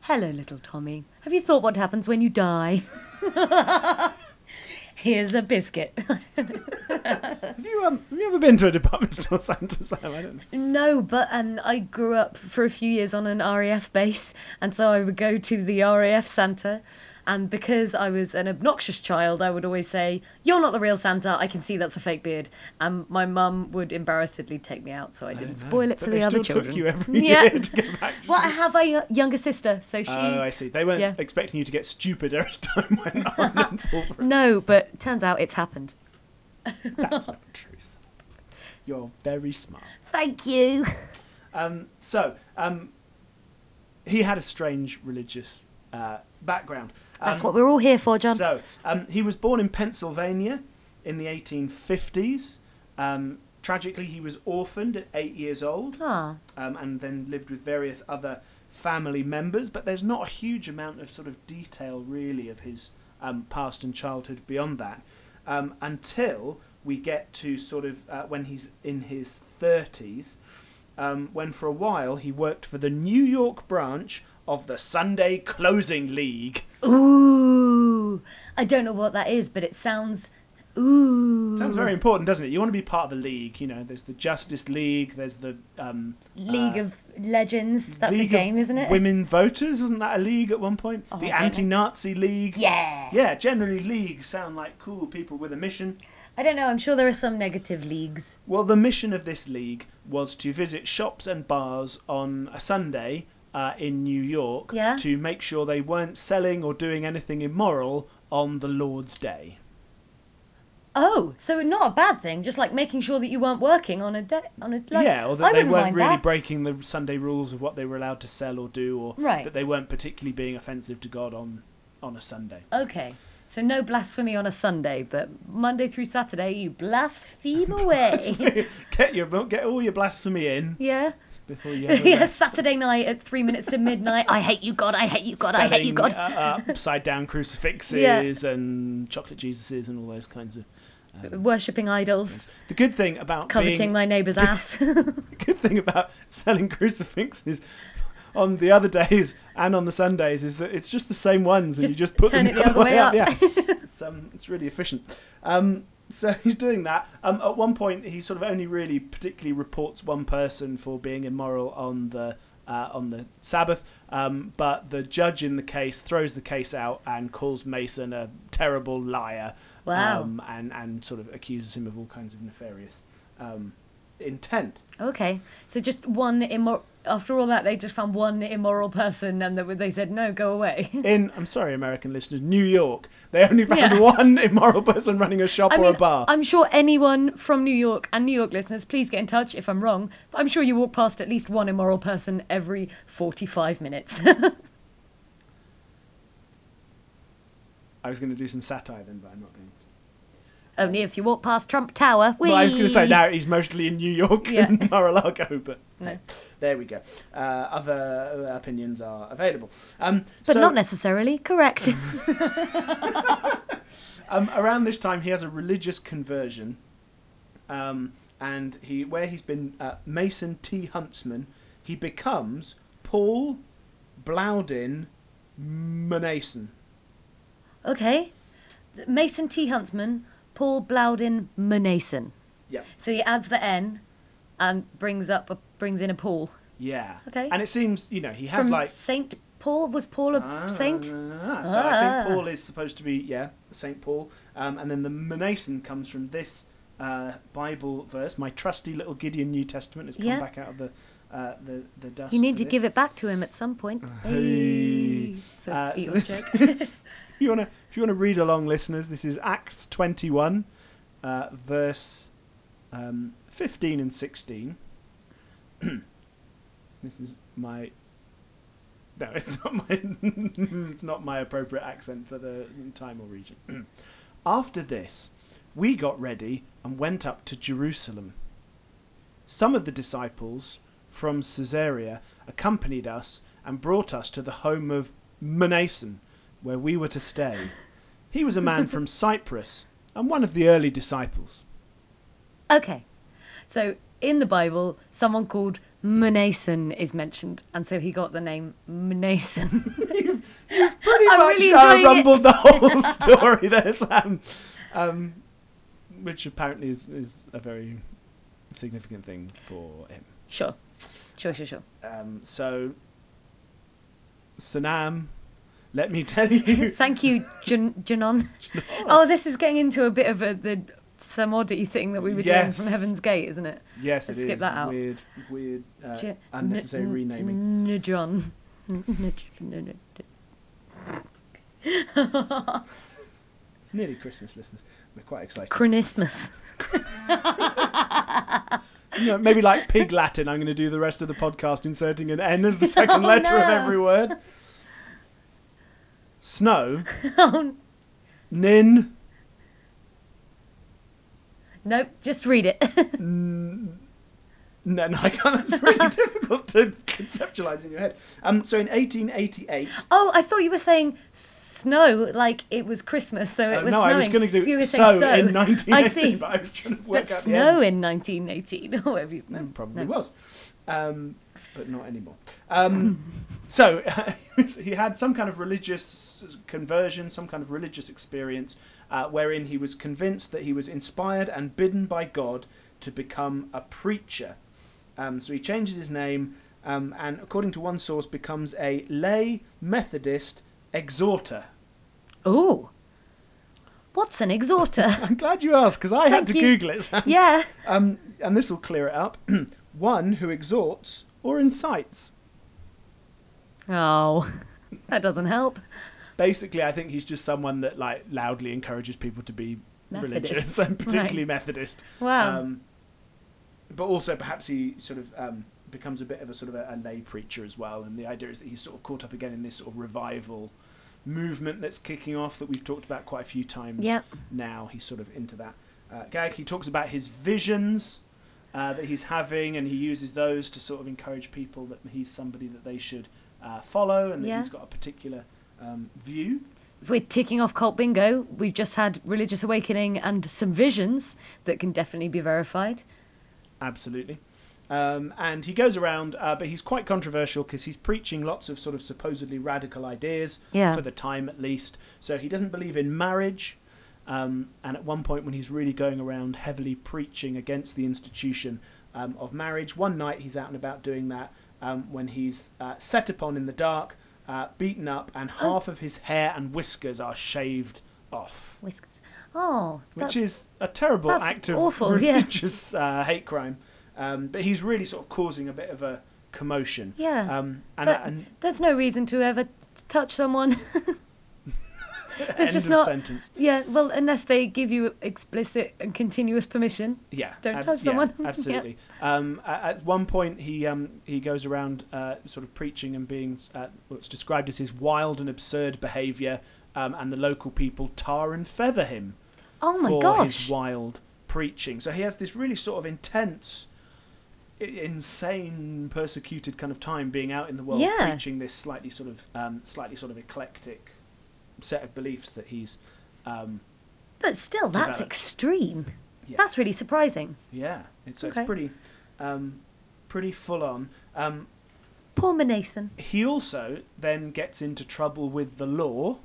[0.00, 1.04] Hello, little Tommy.
[1.20, 2.82] Have you thought what happens when you die?
[4.94, 5.98] Here's a biscuit.
[6.36, 9.82] have you um have you ever been to a department store Santa?
[9.82, 9.98] Sam?
[10.04, 10.52] I don't.
[10.52, 10.58] know.
[10.58, 14.74] no, but um, I grew up for a few years on an RAF base, and
[14.74, 16.82] so I would go to the RAF Santa.
[17.26, 20.96] And because I was an obnoxious child, I would always say, You're not the real
[20.96, 21.36] Santa.
[21.38, 22.50] I can see that's a fake beard.
[22.80, 25.68] And my mum would embarrassedly take me out so I didn't know.
[25.68, 26.66] spoil it But for the other children.
[26.66, 27.42] Took you every Yeah.
[27.44, 28.14] year to go back.
[28.28, 30.12] Well, I have a younger sister, so she.
[30.12, 30.68] Oh, I see.
[30.68, 31.14] They weren't Yeah.
[31.16, 33.52] expecting you to get stupider as time went on.
[33.70, 34.20] and fall for it.
[34.20, 35.94] No, but turns out it's happened.
[36.96, 37.70] That's not true.
[38.86, 39.82] You're very smart.
[40.06, 40.84] Thank you.
[41.54, 42.90] Um, so, um,
[44.04, 46.92] he had a strange religious uh, background.
[47.20, 48.36] That's Um, what we're all here for, John.
[48.36, 50.60] So, um, he was born in Pennsylvania
[51.04, 52.58] in the 1850s.
[52.98, 57.60] Um, tragically, he was orphaned at eight years old Ah, um, and then lived with
[57.64, 59.70] various other family members.
[59.70, 62.90] But there's not a huge amount of sort of detail, really, of his
[63.22, 65.00] um, past and childhood beyond that
[65.46, 70.34] um, until we get to sort of uh, when he's in his 30s,
[70.98, 75.38] um, when for a while he worked for the New York branch of the Sunday
[75.38, 76.64] Closing League.
[76.84, 78.22] ooh.
[78.56, 80.30] I don't know what that is, but it sounds.
[80.76, 81.56] Ooh.
[81.56, 82.48] Sounds very important, doesn't it?
[82.48, 83.60] You want to be part of the league.
[83.60, 85.14] You know, there's the Justice League.
[85.14, 87.94] There's the um, League uh, of Legends.
[87.94, 88.90] That's League a game, isn't it?
[88.90, 91.04] Women voters wasn't that a league at one point?
[91.12, 91.34] Oh, the know.
[91.34, 92.56] anti-Nazi league.
[92.56, 93.08] Yeah.
[93.12, 95.98] Yeah, generally leagues sound like cool people with a mission.
[96.36, 96.66] I don't know.
[96.66, 98.38] I'm sure there are some negative leagues.
[98.44, 103.26] Well, the mission of this league was to visit shops and bars on a Sunday
[103.54, 104.96] uh, in New York Yeah.
[104.98, 109.58] to make sure they weren't selling or doing anything immoral on the Lord's Day.
[110.96, 112.42] Oh, so not a bad thing.
[112.42, 114.42] Just like making sure that you weren't working on a day.
[114.62, 116.22] On a like, yeah, or I they weren't really that.
[116.22, 119.42] breaking the Sunday rules of what they were allowed to sell or do, or Right.
[119.44, 121.62] that they weren't particularly being offensive to God on
[122.02, 122.62] on a Sunday.
[122.72, 123.14] Okay.
[123.46, 128.66] So no blasphemy on a Sunday, but Monday through Saturday you blaspheme away.
[128.96, 131.12] get your get all your blasphemy in yeah.
[131.46, 131.88] Before you.
[132.04, 132.26] Yeah.
[132.26, 134.26] Saturday night at three minutes to midnight.
[134.28, 134.94] I hate you, God.
[134.94, 135.54] I hate you, God.
[135.54, 136.14] I hate you, God.
[136.14, 140.64] uh, upside down crucifixes and chocolate Jesuses and all those kinds of
[141.30, 144.76] Worshipping idols, The good thing about coveting being, my neighbour's ass.
[144.78, 147.60] the good thing about selling crucifixes
[148.34, 151.78] on the other days and on the Sundays is that it's just the same ones,
[151.78, 153.14] and you just put turn them it the other way up.
[153.14, 155.02] Yeah, it's um, it's really efficient.
[155.44, 157.08] Um, so he's doing that.
[157.22, 161.24] Um, at one point, he sort of only really particularly reports one person for being
[161.24, 162.36] immoral on the
[162.66, 167.02] uh, on the Sabbath, um, but the judge in the case throws the case out
[167.06, 169.54] and calls Mason a terrible liar.
[169.84, 170.22] Wow.
[170.22, 172.98] Um, and and sort of accuses him of all kinds of nefarious
[173.38, 173.74] um,
[174.18, 174.82] intent.
[175.00, 176.84] okay, so just one immoral.
[177.06, 180.52] After all that, they just found one immoral person, and they- they said no, go
[180.54, 180.88] away.
[181.04, 183.98] in I'm sorry, American listeners, New York, they only found Yeah.
[184.00, 186.24] one immoral person running a shop I or mean, a bar.
[186.28, 189.68] I'm sure anyone from New York and New York listeners, please get in touch if
[189.68, 190.10] I'm wrong.
[190.30, 194.20] But I'm sure you walk past at least one immoral person every 45 minutes.
[198.02, 199.72] I was going to do some satire then, but I'm not going to.
[200.76, 202.36] Only if you walk past Trump Tower.
[202.38, 204.66] Well, I was going to say now he's mostly in New York Yeah.
[204.66, 206.18] and Mar-a-Lago, but No.
[206.60, 207.00] there we go.
[207.32, 209.70] Uh, other opinions are available.
[210.00, 211.88] Um, But so, not necessarily correct.
[214.28, 216.76] um, around this time, he has a religious conversion,
[217.68, 220.86] um, and he where he's been uh, Mason T.
[220.86, 221.46] Huntsman,
[221.82, 223.58] he becomes Paul
[224.24, 225.06] Blaudin
[225.60, 226.68] Manason.
[227.84, 228.32] okay.
[229.08, 229.66] Mason T.
[229.68, 232.30] Huntsman, Paul Blaudin Manason.
[232.70, 232.82] Yeah.
[232.98, 234.00] So he adds the N
[234.58, 236.50] and brings up a, brings in a Paul.
[236.78, 237.18] Yeah.
[237.28, 237.48] Okay.
[237.52, 239.88] And it seems, you know, he had From like Saint Paul?
[239.88, 241.04] Was Paul a Ah, saint?
[241.06, 242.22] So I Ah.
[242.24, 246.08] think Paul is supposed to be yeah Saint Paul, um, and then the Manason comes
[246.08, 246.66] from this
[247.00, 248.36] uh, Bible verse.
[248.38, 250.40] My trusty little Gideon New Testament has come Yeah.
[250.40, 250.90] back out of the
[251.32, 252.32] uh, the the dust.
[252.34, 252.70] You need to this.
[252.70, 254.02] give it back to him at some point.
[254.22, 255.36] Hey.
[255.56, 256.54] It's a Uh, so Beatles this joke.
[256.60, 260.64] is- if you wanna if you wanna read along, listeners, this is Acts twenty one,
[261.22, 262.30] uh, verse
[262.92, 264.76] um, fifteen and sixteen.
[265.80, 267.90] this is my.
[269.18, 269.84] No, it's not my.
[270.22, 273.56] it's not my appropriate accent for the time or region.
[274.46, 275.30] After this,
[275.74, 278.34] we got ready and went up to Jerusalem.
[279.46, 280.78] Some of the disciples
[281.10, 285.10] from Caesarea accompanied us and brought us to the home of
[285.42, 286.20] Manason,
[286.64, 287.56] where we were to stay.
[288.30, 289.84] He was a man from Cyprus
[290.16, 291.64] and one of the early disciples.
[292.68, 293.04] Okay.
[293.68, 298.74] So in the Bible, someone called Manason is mentioned, and so he got the name
[298.90, 299.94] Manason.
[300.68, 302.04] Pretty I'm much really uh, enjoying it.
[302.04, 304.40] rumbled the whole story there, Sam.
[304.92, 305.34] Um,
[306.22, 307.98] which apparently is, is a very
[308.72, 310.24] significant thing for him.
[310.48, 310.74] sure.
[311.36, 311.82] Sure, sure, sure.
[312.04, 312.92] Um, so,
[314.58, 315.26] Sanam,
[315.94, 316.90] let me tell you.
[316.96, 318.48] Thank you, Jan- Janon.
[319.06, 320.80] Oh, this is getting into a bit of a the
[321.16, 323.80] Samadhi thing that we were doing from Heaven's Gate, isn't it?
[324.02, 324.60] Yes, Let's it skip is.
[324.60, 324.88] that out.
[324.90, 327.86] Weird, weird, uh, J- unnecessary n- renaming.
[327.88, 328.42] n- Nidron.
[329.18, 329.98] Nid- n-
[331.84, 332.84] It's
[333.92, 334.82] nearly Christmas, listeners.
[335.16, 335.70] We're quite excited.
[335.70, 336.50] Chronismus.
[339.16, 341.86] You know, maybe like pig Latin, I'm going to do the rest of the podcast
[341.86, 344.32] inserting an N as the second Oh, letter of every word.
[346.46, 347.02] Snow,
[347.38, 347.74] Oh,
[348.50, 349.16] nin,
[351.86, 352.84] nope, just read it.
[354.86, 355.66] No, no, I can't.
[355.66, 358.16] That's really difficult to conceptualize in your head.
[358.42, 363.50] Um, so in 1888, oh, I thought you were saying snow, like it was Christmas,
[363.50, 364.14] so it uh, was no, snowing.
[364.14, 365.48] I was going to do so you were so, saying so.
[365.48, 366.36] in 1918, I see.
[366.36, 368.94] but I was trying to work But out snow in 1918.
[369.06, 370.10] or whatever you, No, mm, probably no.
[370.18, 370.32] was,
[370.86, 371.36] um,
[371.76, 372.34] but not anymore.
[372.70, 373.22] Um,
[373.68, 374.02] so
[374.80, 378.76] he had some kind of religious conversion, some kind of religious experience,
[379.10, 382.66] uh, wherein he was convinced that he was inspired and bidden by God
[383.00, 384.56] to become a preacher.
[385.16, 389.62] Um, so he changes his name, um, and according to one source, becomes a lay
[389.80, 391.64] Methodist exhorter.
[392.44, 392.90] Oh.
[394.14, 395.06] What's an exhorter?
[395.22, 396.60] I'm glad you asked because I had to you.
[396.60, 397.10] Google it.
[397.26, 397.64] yeah.
[397.86, 399.38] Um, and this will clear it up.
[399.92, 402.32] One who exhorts or incites.
[403.88, 404.50] Oh,
[405.08, 405.78] that doesn't help.
[406.36, 409.78] Basically, I think he's just someone that like loudly encourages people to be
[410.10, 411.48] religious, and particularly Right.
[411.48, 412.02] Methodist.
[412.18, 412.60] Wow.
[412.60, 412.80] Um,
[413.94, 416.88] but also, perhaps he sort of um, becomes a bit of a sort of a,
[416.92, 418.02] a lay preacher as well.
[418.02, 419.98] And the idea is that he's sort of caught up again in this sort of
[419.98, 420.72] revival
[421.26, 424.24] movement that's kicking off that we've talked about quite a few times Yep.
[424.50, 424.88] now.
[424.90, 425.74] He's sort of into that
[426.12, 426.54] uh, gag.
[426.54, 428.18] He talks about his visions
[428.74, 432.30] uh, that he's having, and he uses those to sort of encourage people that he's
[432.30, 433.28] somebody that they should
[433.62, 434.58] uh, follow, and that Yeah.
[434.58, 435.44] he's got a particular
[435.80, 436.60] um, view
[437.02, 441.78] if we're ticking off cult bingo, we've just had religious awakening and some visions that
[441.78, 443.02] can definitely be verified.
[443.82, 444.38] Absolutely.
[444.88, 448.78] Um, and he goes around, uh, but he's quite controversial because he's preaching lots of
[448.78, 450.94] sort of supposedly radical ideas, Yeah.
[450.94, 451.98] for the time at least.
[452.20, 453.76] So he doesn't believe in marriage.
[454.26, 458.80] Um, and at one point, when he's really going around heavily preaching against the institution
[459.14, 462.94] um, of marriage, one night he's out and about doing that um, when he's uh,
[462.98, 464.16] set upon in the dark,
[464.48, 468.00] uh, beaten up, and half of his hair and whiskers are shaved
[468.32, 469.22] off Whiskers.
[469.54, 472.36] Oh, which is a terrible that's act of awful, yeah.
[472.36, 473.78] religious uh, hate crime.
[474.16, 476.20] Um, but he's really sort of causing a bit of a
[476.52, 477.14] commotion.
[477.16, 479.68] Yeah, Um, and, but and there's no reason to ever
[480.08, 480.76] touch someone.
[482.58, 483.50] end just not- sentence.
[483.56, 487.18] yeah, well, unless they give you explicit and continuous permission.
[487.30, 488.34] Yeah, don't ab- touch yeah, someone.
[488.38, 488.48] Yeah.
[488.48, 488.96] absolutely.
[489.20, 493.58] Um, at one point, he um, he goes around uh, sort of preaching and being
[493.74, 496.60] uh, what's described as his wild and absurd behaviour,
[496.94, 499.34] um, and the local people tar and feather him
[499.82, 500.58] Oh my for gosh.
[500.62, 502.00] his wild preaching.
[502.00, 503.86] So he has this really sort of intense,
[504.80, 508.30] insane, persecuted kind of time being out in the world Yeah.
[508.30, 511.10] preaching this slightly sort of um, slightly sort of eclectic
[511.80, 512.98] set of beliefs that he's.
[513.46, 513.80] Um,
[514.40, 515.20] But still, that's developed.
[515.22, 516.06] extreme.
[516.46, 516.56] Yeah.
[516.58, 517.56] That's really surprising.
[517.72, 518.60] yeah, it's, Okay.
[518.60, 518.90] it's pretty,
[519.40, 519.80] um,
[520.28, 521.08] pretty full on.
[521.34, 521.66] Um,
[522.34, 523.10] Poor Manason.
[523.16, 526.38] he also then gets into trouble with the law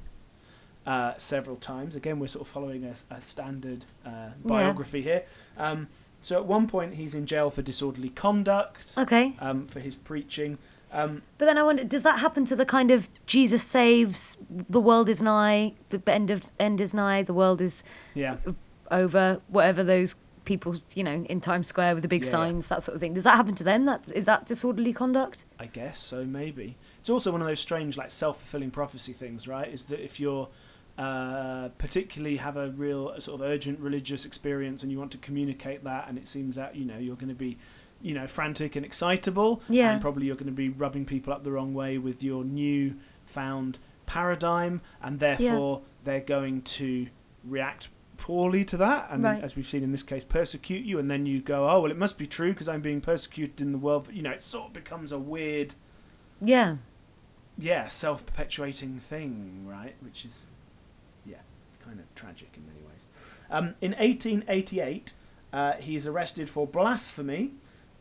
[0.86, 1.96] uh, several times.
[1.96, 5.24] Again, we're sort of following a, a standard uh, biography here.
[5.58, 5.88] Um,
[6.22, 9.36] so at one point, he's in jail for disorderly conduct Okay.
[9.40, 10.58] um, for his preaching.
[10.92, 14.80] Um, But then I wonder, does that happen to the kind of Jesus saves, the
[14.80, 17.84] world is nigh, the end of end is nigh, the world is
[18.16, 18.38] yeah,
[18.90, 22.32] over, whatever those people, you know, in Times Square with the big Yeah, yeah.
[22.32, 23.14] signs, that sort of thing.
[23.14, 23.86] Does that happen to them?
[23.86, 25.46] That is that disorderly conduct?
[25.60, 26.26] I guess so.
[26.26, 29.72] Maybe it's also one of those strange, like self-fulfilling prophecy things, right?
[29.72, 30.50] Is that if you're
[30.98, 35.84] uh, particularly have a real sort of urgent religious experience and you want to communicate
[35.84, 37.58] that, and it seems that you know you're going to be,
[38.02, 39.92] you know, frantic and excitable, Yeah.
[39.94, 42.96] and probably you're going to be rubbing people up the wrong way with your new
[43.26, 47.08] found paradigm, and therefore they're going to
[47.44, 49.44] react poorly to that, and Right.
[49.44, 51.98] as we've seen in this case, persecute you, and then you go, oh well, it
[51.98, 54.10] must be true because I'm being persecuted in the world.
[54.12, 55.74] You know, it sort of becomes a weird
[56.42, 56.78] Yeah.
[57.58, 59.96] yeah, self perpetuating thing, right?
[60.02, 60.46] Which is,
[61.26, 61.38] yeah,
[61.84, 63.02] kind of tragic in many ways.
[63.52, 65.14] Um, in 1888,
[65.52, 67.52] uh, he's arrested for blasphemy,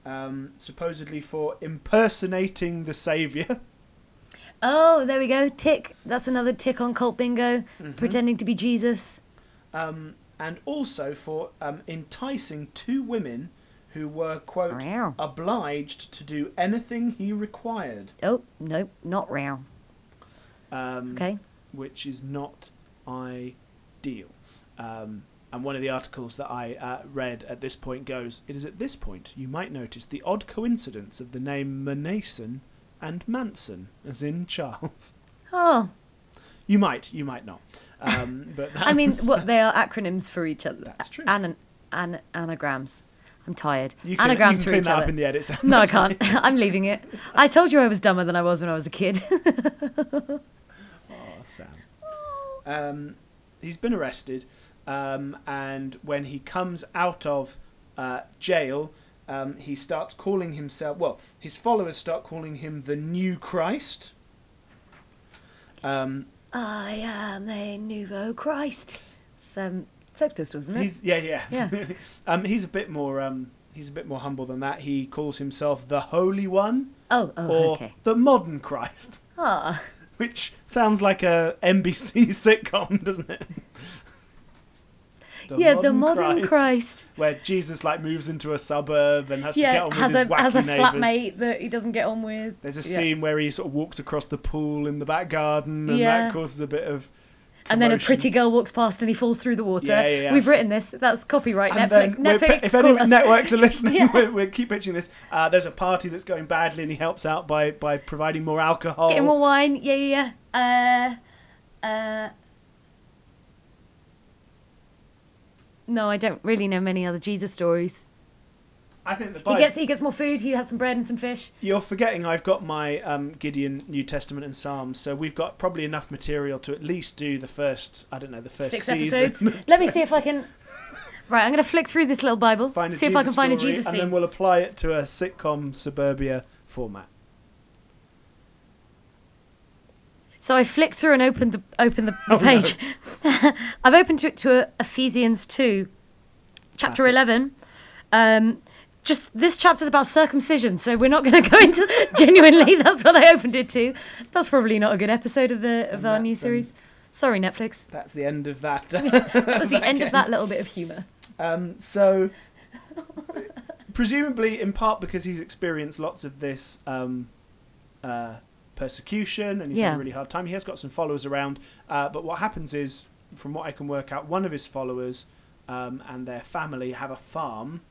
[0.06, 3.60] um, supposedly for impersonating the Saviour.
[4.60, 5.48] Oh, there we go.
[5.48, 5.94] Tick.
[6.04, 7.58] That's another tick on cult bingo.
[7.58, 7.92] Mm-hmm.
[7.92, 9.22] Pretending to be Jesus.
[9.72, 13.50] Um, and also for um, enticing two women
[13.90, 14.82] who were, quote,
[15.16, 18.10] obliged to do anything he required.
[18.22, 19.62] Oh, nope, not real.
[20.72, 21.38] Um, Okay.
[21.72, 22.70] which is not
[23.06, 24.28] ideal.
[24.76, 28.56] Um, and one of the articles that I uh, read at this point goes, It
[28.56, 32.60] is at this point you might notice the odd coincidence of the name Manason
[33.00, 35.14] and Manson, as in Charles.
[35.52, 35.90] Oh,
[36.66, 37.60] You might, you might not.
[38.00, 40.82] Um, but I mean, what they are acronyms for each other.
[40.98, 41.24] That's true.
[41.26, 41.56] An,
[41.92, 43.02] an, anagrams.
[43.46, 43.94] I'm tired.
[44.04, 45.02] you can, anagrams you for can clean each that other.
[45.04, 45.50] up in the edit.
[45.62, 46.16] No, I can't.
[46.20, 47.00] I'm leaving it.
[47.34, 49.22] I told you I was dumber than I was when I was a kid.
[51.10, 51.66] Oh, Sam.
[52.66, 53.16] Um,
[53.62, 54.44] he's been arrested,
[54.88, 57.58] um, and when he comes out of
[57.98, 58.90] uh, jail,
[59.28, 60.96] um, he starts calling himself.
[60.96, 64.12] Well, his followers start calling him the New Christ.
[65.84, 66.24] Um,
[66.54, 69.00] I am the nouveau Christ.
[69.34, 70.82] It's um, Sex Pistols, isn't it?
[70.82, 71.42] he's yeah, yeah.
[71.50, 71.84] Yeah.
[72.26, 73.20] um, he's a bit more.
[73.20, 74.80] Um, he's a bit more humble than that.
[74.80, 77.92] He calls himself the Holy One oh, oh, or okay.
[78.04, 79.82] the Modern Christ, Ah,
[80.16, 82.28] which sounds like a NBC
[82.62, 83.42] sitcom, doesn't it?
[85.56, 87.06] Yeah, the modern Christ.
[87.16, 90.20] where Jesus like moves into a suburb and has to get on with has his
[90.22, 92.60] a wacky has a flatmate that he doesn't get on with.
[92.62, 92.96] There's a Yeah.
[92.96, 96.24] scene where he sort of walks across the pool in the back garden, and Yeah.
[96.24, 97.08] that causes a bit of.
[97.70, 99.88] And then a pretty girl walks past and he falls through the water.
[99.88, 100.32] Yeah, yeah, yeah.
[100.32, 100.90] We've written this.
[100.98, 101.76] That's copyright.
[101.76, 102.16] And Netflix.
[102.16, 102.62] Netflix.
[102.62, 104.08] if any networks are listening, Yeah.
[104.10, 105.10] we'll, we'll keep pitching this.
[105.30, 108.58] Uh, there's a party that's going badly, and he helps out by by providing more
[108.58, 109.10] alcohol.
[109.10, 109.76] Getting more wine.
[109.76, 111.16] Yeah, yeah, yeah.
[111.82, 112.28] Uh, uh.
[115.88, 118.06] No, I don't really know many other Jesus stories.
[119.06, 120.42] I think the He gets he gets more food.
[120.42, 121.50] He has some bread and some fish.
[121.62, 125.86] You're forgetting I've got my um, Gideon New Testament and Psalms, so we've got probably
[125.86, 128.06] enough material to at least do the first.
[128.12, 129.18] I don't know the first Six season.
[129.24, 129.62] episodes.
[129.68, 130.44] Let me see if I can.
[131.30, 132.72] Right, I'm going to flick through this little Bible.
[132.74, 134.00] a see if I can Jesus find a story, Jesus and scene.
[134.00, 137.06] then we'll apply it to a sitcom suburbia format.
[140.40, 142.44] So I flicked through and opened the opened the, the Oh, no.
[142.44, 142.76] page.
[143.84, 145.88] I've opened to to Ephesians two,
[146.76, 147.12] chapter Classic.
[147.12, 147.54] eleven.
[148.12, 148.62] Um,
[149.02, 151.88] just this chapter's about circumcision, so we're not going to go into.
[152.16, 153.94] genuinely, that's what I opened it to.
[154.32, 156.72] That's probably not a good episode of the of And our new that's, um, series.
[157.10, 157.86] Sorry, Netflix.
[157.88, 158.88] That's the end of that.
[158.90, 161.04] That was the end of that little bit of humour.
[161.38, 162.28] Um, so,
[163.94, 167.28] presumably, in part because he's experienced lots of this um,
[168.04, 168.34] uh,
[168.78, 171.58] persecution and he's had a really hard time, he has got some followers around.
[171.88, 173.04] Uh, but what happens is,
[173.34, 175.26] from what I can work out, one of his followers
[175.68, 177.82] um, and their family have a farm.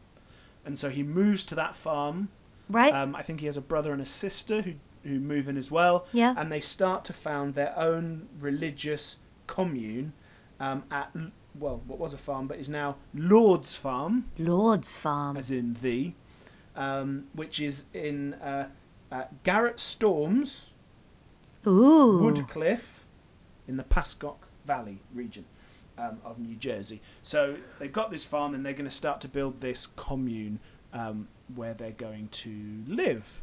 [0.65, 2.29] And so he moves to that farm.
[2.69, 2.93] Right?
[2.93, 4.73] Um, I think he has a brother and a sister who,
[5.03, 6.07] who move in as well.
[6.11, 6.33] Yeah.
[6.35, 10.13] And they start to found their own religious commune
[10.59, 11.15] um, at,
[11.57, 15.37] well, what was a farm, but is now Lord's Farm, Lord's Farm.
[15.37, 16.13] as in the,
[16.75, 18.67] um, which is in uh,
[19.11, 20.66] uh, Garrett Storms,
[21.67, 22.19] Ooh.
[22.19, 23.03] Woodcliff,
[23.67, 25.45] in the Pascack Valley region
[25.97, 27.01] um, of New Jersey.
[27.23, 30.59] So they've got this farm and they're going to start to build this commune
[30.93, 33.41] um, where they're going to live.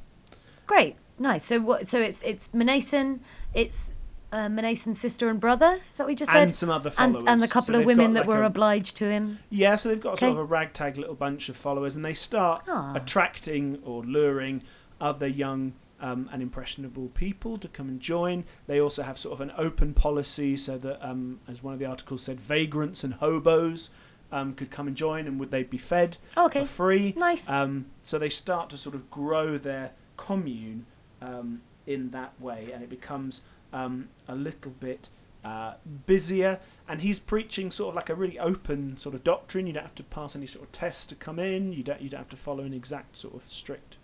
[0.66, 0.96] Great.
[1.18, 1.44] Nice.
[1.44, 1.86] So what?
[1.86, 3.20] So it's it's Manason.
[3.52, 3.92] It's
[4.32, 5.78] uh, sister and brother.
[5.92, 6.56] Is that what you just And said?
[6.56, 7.22] some other followers.
[7.26, 9.38] and the So couple of women that like were a- obliged to him.
[9.50, 12.62] Yeah, so they've got sort of a ragtag little bunch of followers, and they start
[12.68, 12.94] Ah.
[12.96, 14.62] attracting or luring
[15.00, 18.44] other young um, and impressionable people to come and join.
[18.66, 21.86] They also have sort of an open policy, so that, um, as one of the
[21.86, 23.90] articles said, vagrants and hobos
[24.32, 26.60] um, could come and join, and would they be fed Oh, okay.
[26.60, 27.14] for free?
[27.16, 27.48] Nice.
[27.48, 30.86] Um, so they start to sort of grow their commune
[31.22, 33.42] um, in that way, and it becomes
[33.72, 35.08] um, a little bit
[35.44, 35.74] uh,
[36.06, 36.58] busier.
[36.88, 39.66] And he's preaching sort of like a really open sort of doctrine.
[39.66, 41.72] You don't have to pass any sort of test to come in.
[41.72, 42.00] You don't.
[42.00, 43.96] You don't have to follow an exact sort of strict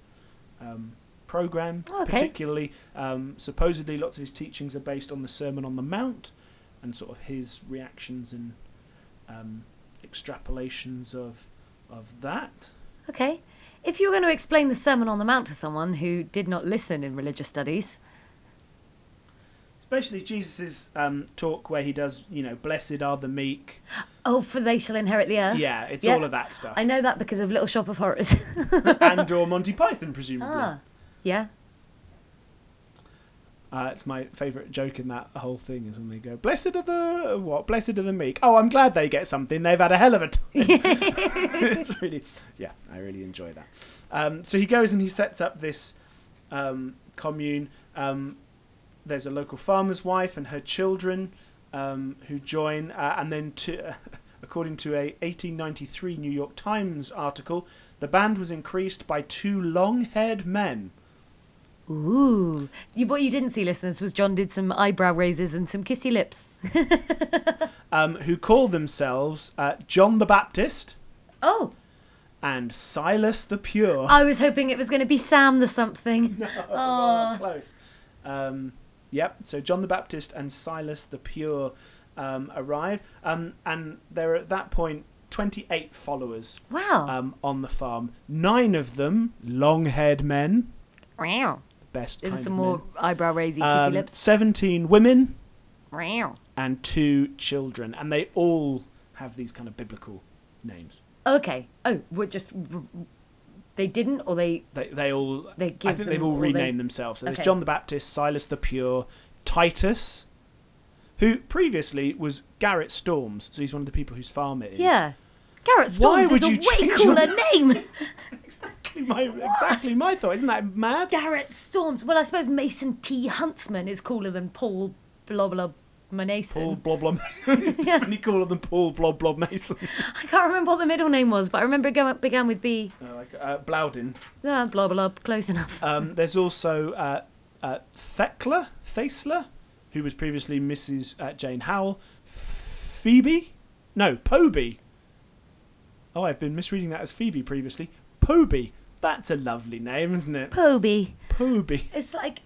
[0.60, 0.92] um,
[1.30, 1.84] program.
[2.02, 2.10] Okay.
[2.10, 6.32] Particularly, um, supposedly, lots of his teachings are based on the Sermon on the Mount,
[6.82, 8.52] and sort of his reactions and
[9.28, 9.64] um,
[10.04, 11.46] extrapolations of
[11.88, 12.70] of that.
[13.08, 13.42] Okay.
[13.84, 16.48] If you were going to explain the Sermon on the Mount to someone who did
[16.48, 18.00] not listen in religious studies,
[19.80, 23.82] Especially Jesus' um, talk where he does, you know, blessed are the meek.
[24.24, 25.58] oh, for they shall inherit the earth.
[25.58, 26.14] Yeah, it's Yeah.
[26.14, 26.74] all of that stuff.
[26.76, 28.36] I know that because of Little Shop of Horrors.
[29.00, 30.54] and or Monty Python, presumably.
[30.54, 30.78] ah,
[31.22, 31.46] yeah.
[33.72, 36.82] Uh, it's my favourite joke in that whole thing is when they go, "Blessed are
[36.82, 37.68] the what?
[37.68, 39.62] Blessed are the meek." Oh, I'm glad they get something.
[39.62, 40.42] They've had a hell of a time.
[40.54, 42.24] it's really,
[42.58, 43.68] yeah, I really enjoy that.
[44.10, 45.94] Um, so he goes and he sets up this
[46.50, 47.68] um, commune.
[47.94, 48.38] Um,
[49.06, 51.32] there's a local farmer's wife and her children
[51.72, 53.94] um, who join, uh, and then to,
[54.42, 57.66] according to a 1893 New York Times article,
[58.00, 60.90] the band was increased by two long-haired men.
[61.90, 62.68] Ooh.
[62.94, 66.12] You, what you didn't see, listeners, was John did some eyebrow raises and some kissy
[66.12, 66.48] lips.
[67.92, 70.94] um, who call themselves uh, John the Baptist
[71.42, 71.72] Oh,
[72.42, 74.06] and Silas the Pure.
[74.08, 76.46] I was hoping it was going to be Sam the something.
[76.70, 77.74] Oh, close.
[78.24, 78.72] Um,
[79.10, 79.36] yep.
[79.42, 81.72] So John the Baptist and Silas the Pure
[82.16, 87.06] um, arrive, um, and there are at that point 28 followers Wow.
[87.08, 88.12] um, on the farm.
[88.28, 90.72] Nine of them long-haired men.
[91.18, 91.60] Wow.
[91.92, 92.20] Best.
[92.22, 94.16] There was some more eyebrow raising kissy Um, lips.
[94.16, 95.34] 17 women
[95.92, 96.36] Wow.
[96.56, 98.84] and two children, and they all
[99.14, 100.22] have these kind of biblical
[100.62, 101.00] names.
[101.26, 101.66] Okay.
[101.84, 102.52] Oh, we're just.
[103.76, 104.64] They didn't, or they.
[104.74, 107.20] They they all They I give think they've all or they- renamed themselves.
[107.20, 109.06] So there's John the Baptist, Silas the Pure,
[109.44, 110.26] Titus,
[111.18, 113.48] who previously was Garrett Storms.
[113.52, 114.78] So he's one of the people whose farm it is.
[114.78, 115.12] Yeah.
[115.64, 117.36] Garrett Storms is a way cooler your-
[117.68, 117.84] name.
[118.96, 120.34] exactly my exactly my thought.
[120.34, 121.10] Isn't that mad?
[121.10, 122.04] Garrett Storms.
[122.04, 123.26] Well, I suppose Mason T.
[123.26, 124.94] Huntsman is cooler than Paul
[125.26, 125.72] Blobla
[126.12, 126.54] Manason.
[126.54, 127.20] Paul Blob Blob.
[127.46, 129.76] Definitely cooler than Paul Blob Blob Mason.
[130.16, 132.92] I can't remember what the middle name was, but I remember it began with B.
[133.02, 134.14] Uh, like uh, Blowden.
[134.44, 135.08] Ah, blah blah blah.
[135.22, 135.82] Close enough.
[135.90, 137.22] Um, there's also uh,
[137.62, 139.46] uh, Thekla, Thesla,
[139.92, 141.14] who was previously Mrs.
[141.18, 142.00] Uh, Jane Howell.
[142.24, 143.52] Phoebe?
[143.94, 144.78] No, Poby.
[146.14, 147.90] Oh, I've been misreading that as Phoebe previously.
[148.20, 148.72] Poby.
[149.00, 150.50] That's a lovely name, isn't it?
[150.50, 151.14] Poby.
[151.30, 151.84] Poby.
[151.94, 152.40] It's like,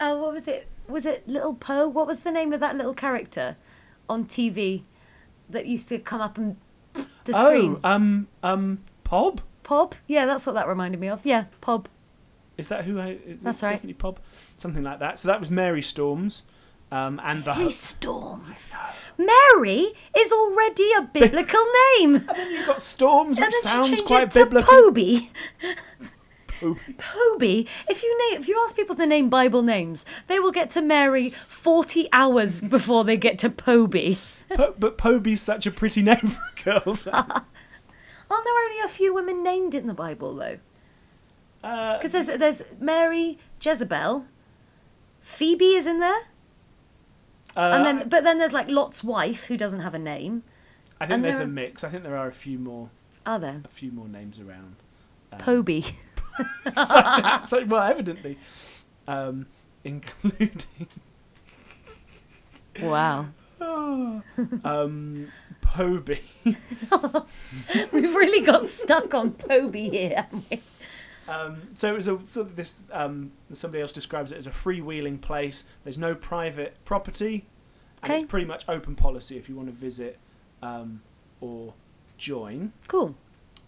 [0.00, 0.68] oh, what was it?
[0.88, 1.88] Was it Little Poe?
[1.88, 3.56] What was the name of that little character
[4.08, 4.82] on TV
[5.50, 6.56] that used to come up and
[7.24, 7.80] the screen?
[7.82, 9.40] Oh, um, um, Pob?
[9.62, 9.94] Pob?
[10.06, 11.24] Yeah, that's what that reminded me of.
[11.24, 11.88] Yeah, Pob.
[12.56, 13.18] Is that who I?
[13.26, 13.70] Is That's right.
[13.72, 14.20] Definitely Pob.
[14.58, 15.18] Something like that.
[15.18, 16.42] So that was Mary Storms,
[16.92, 17.54] um, and the.
[17.54, 18.74] Mary Storms.
[19.18, 19.86] Mary
[20.18, 21.60] is already a biblical
[21.98, 22.16] name.
[22.16, 24.72] And then you've got Storms, which sounds quite it to biblical.
[24.72, 25.30] Poby.
[26.60, 26.94] Poby.
[26.96, 27.68] Poby.
[27.88, 30.82] If you name, if you ask people to name Bible names, they will get to
[30.82, 34.18] Mary forty hours before they get to Poby.
[34.54, 36.94] Po- but Poby's such a pretty name for a girl.
[36.94, 37.10] so-
[38.30, 40.58] Aren't there only a few women named in the Bible though?
[41.64, 44.24] Uh, Because there's there's Mary, Jezebel,
[45.20, 46.20] Phoebe is in there,
[47.56, 50.42] uh, and then but then there's like Lot's wife who doesn't have a name.
[51.00, 51.82] I think and there's there a mix.
[51.84, 52.88] I think there are a few more,
[53.26, 53.60] Are there?
[53.64, 54.76] a few more names around.
[55.32, 55.92] Um, Poby.
[56.74, 58.38] such, well, evidently,
[59.08, 59.46] um,
[59.84, 60.62] including
[62.80, 63.26] Wow.
[63.60, 65.28] um,
[65.60, 66.20] Poby.
[67.92, 70.16] We've really got stuck on Poby here.
[70.16, 70.60] haven't we?
[71.28, 72.90] Um, so it was a sort of this.
[72.92, 75.64] Um, somebody else describes it as a freewheeling place.
[75.84, 77.44] There's no private property,
[78.02, 78.20] and Okay.
[78.22, 80.18] it's pretty much open policy if you want to visit
[80.62, 81.00] um,
[81.40, 81.74] or
[82.18, 82.72] join.
[82.88, 83.14] Cool.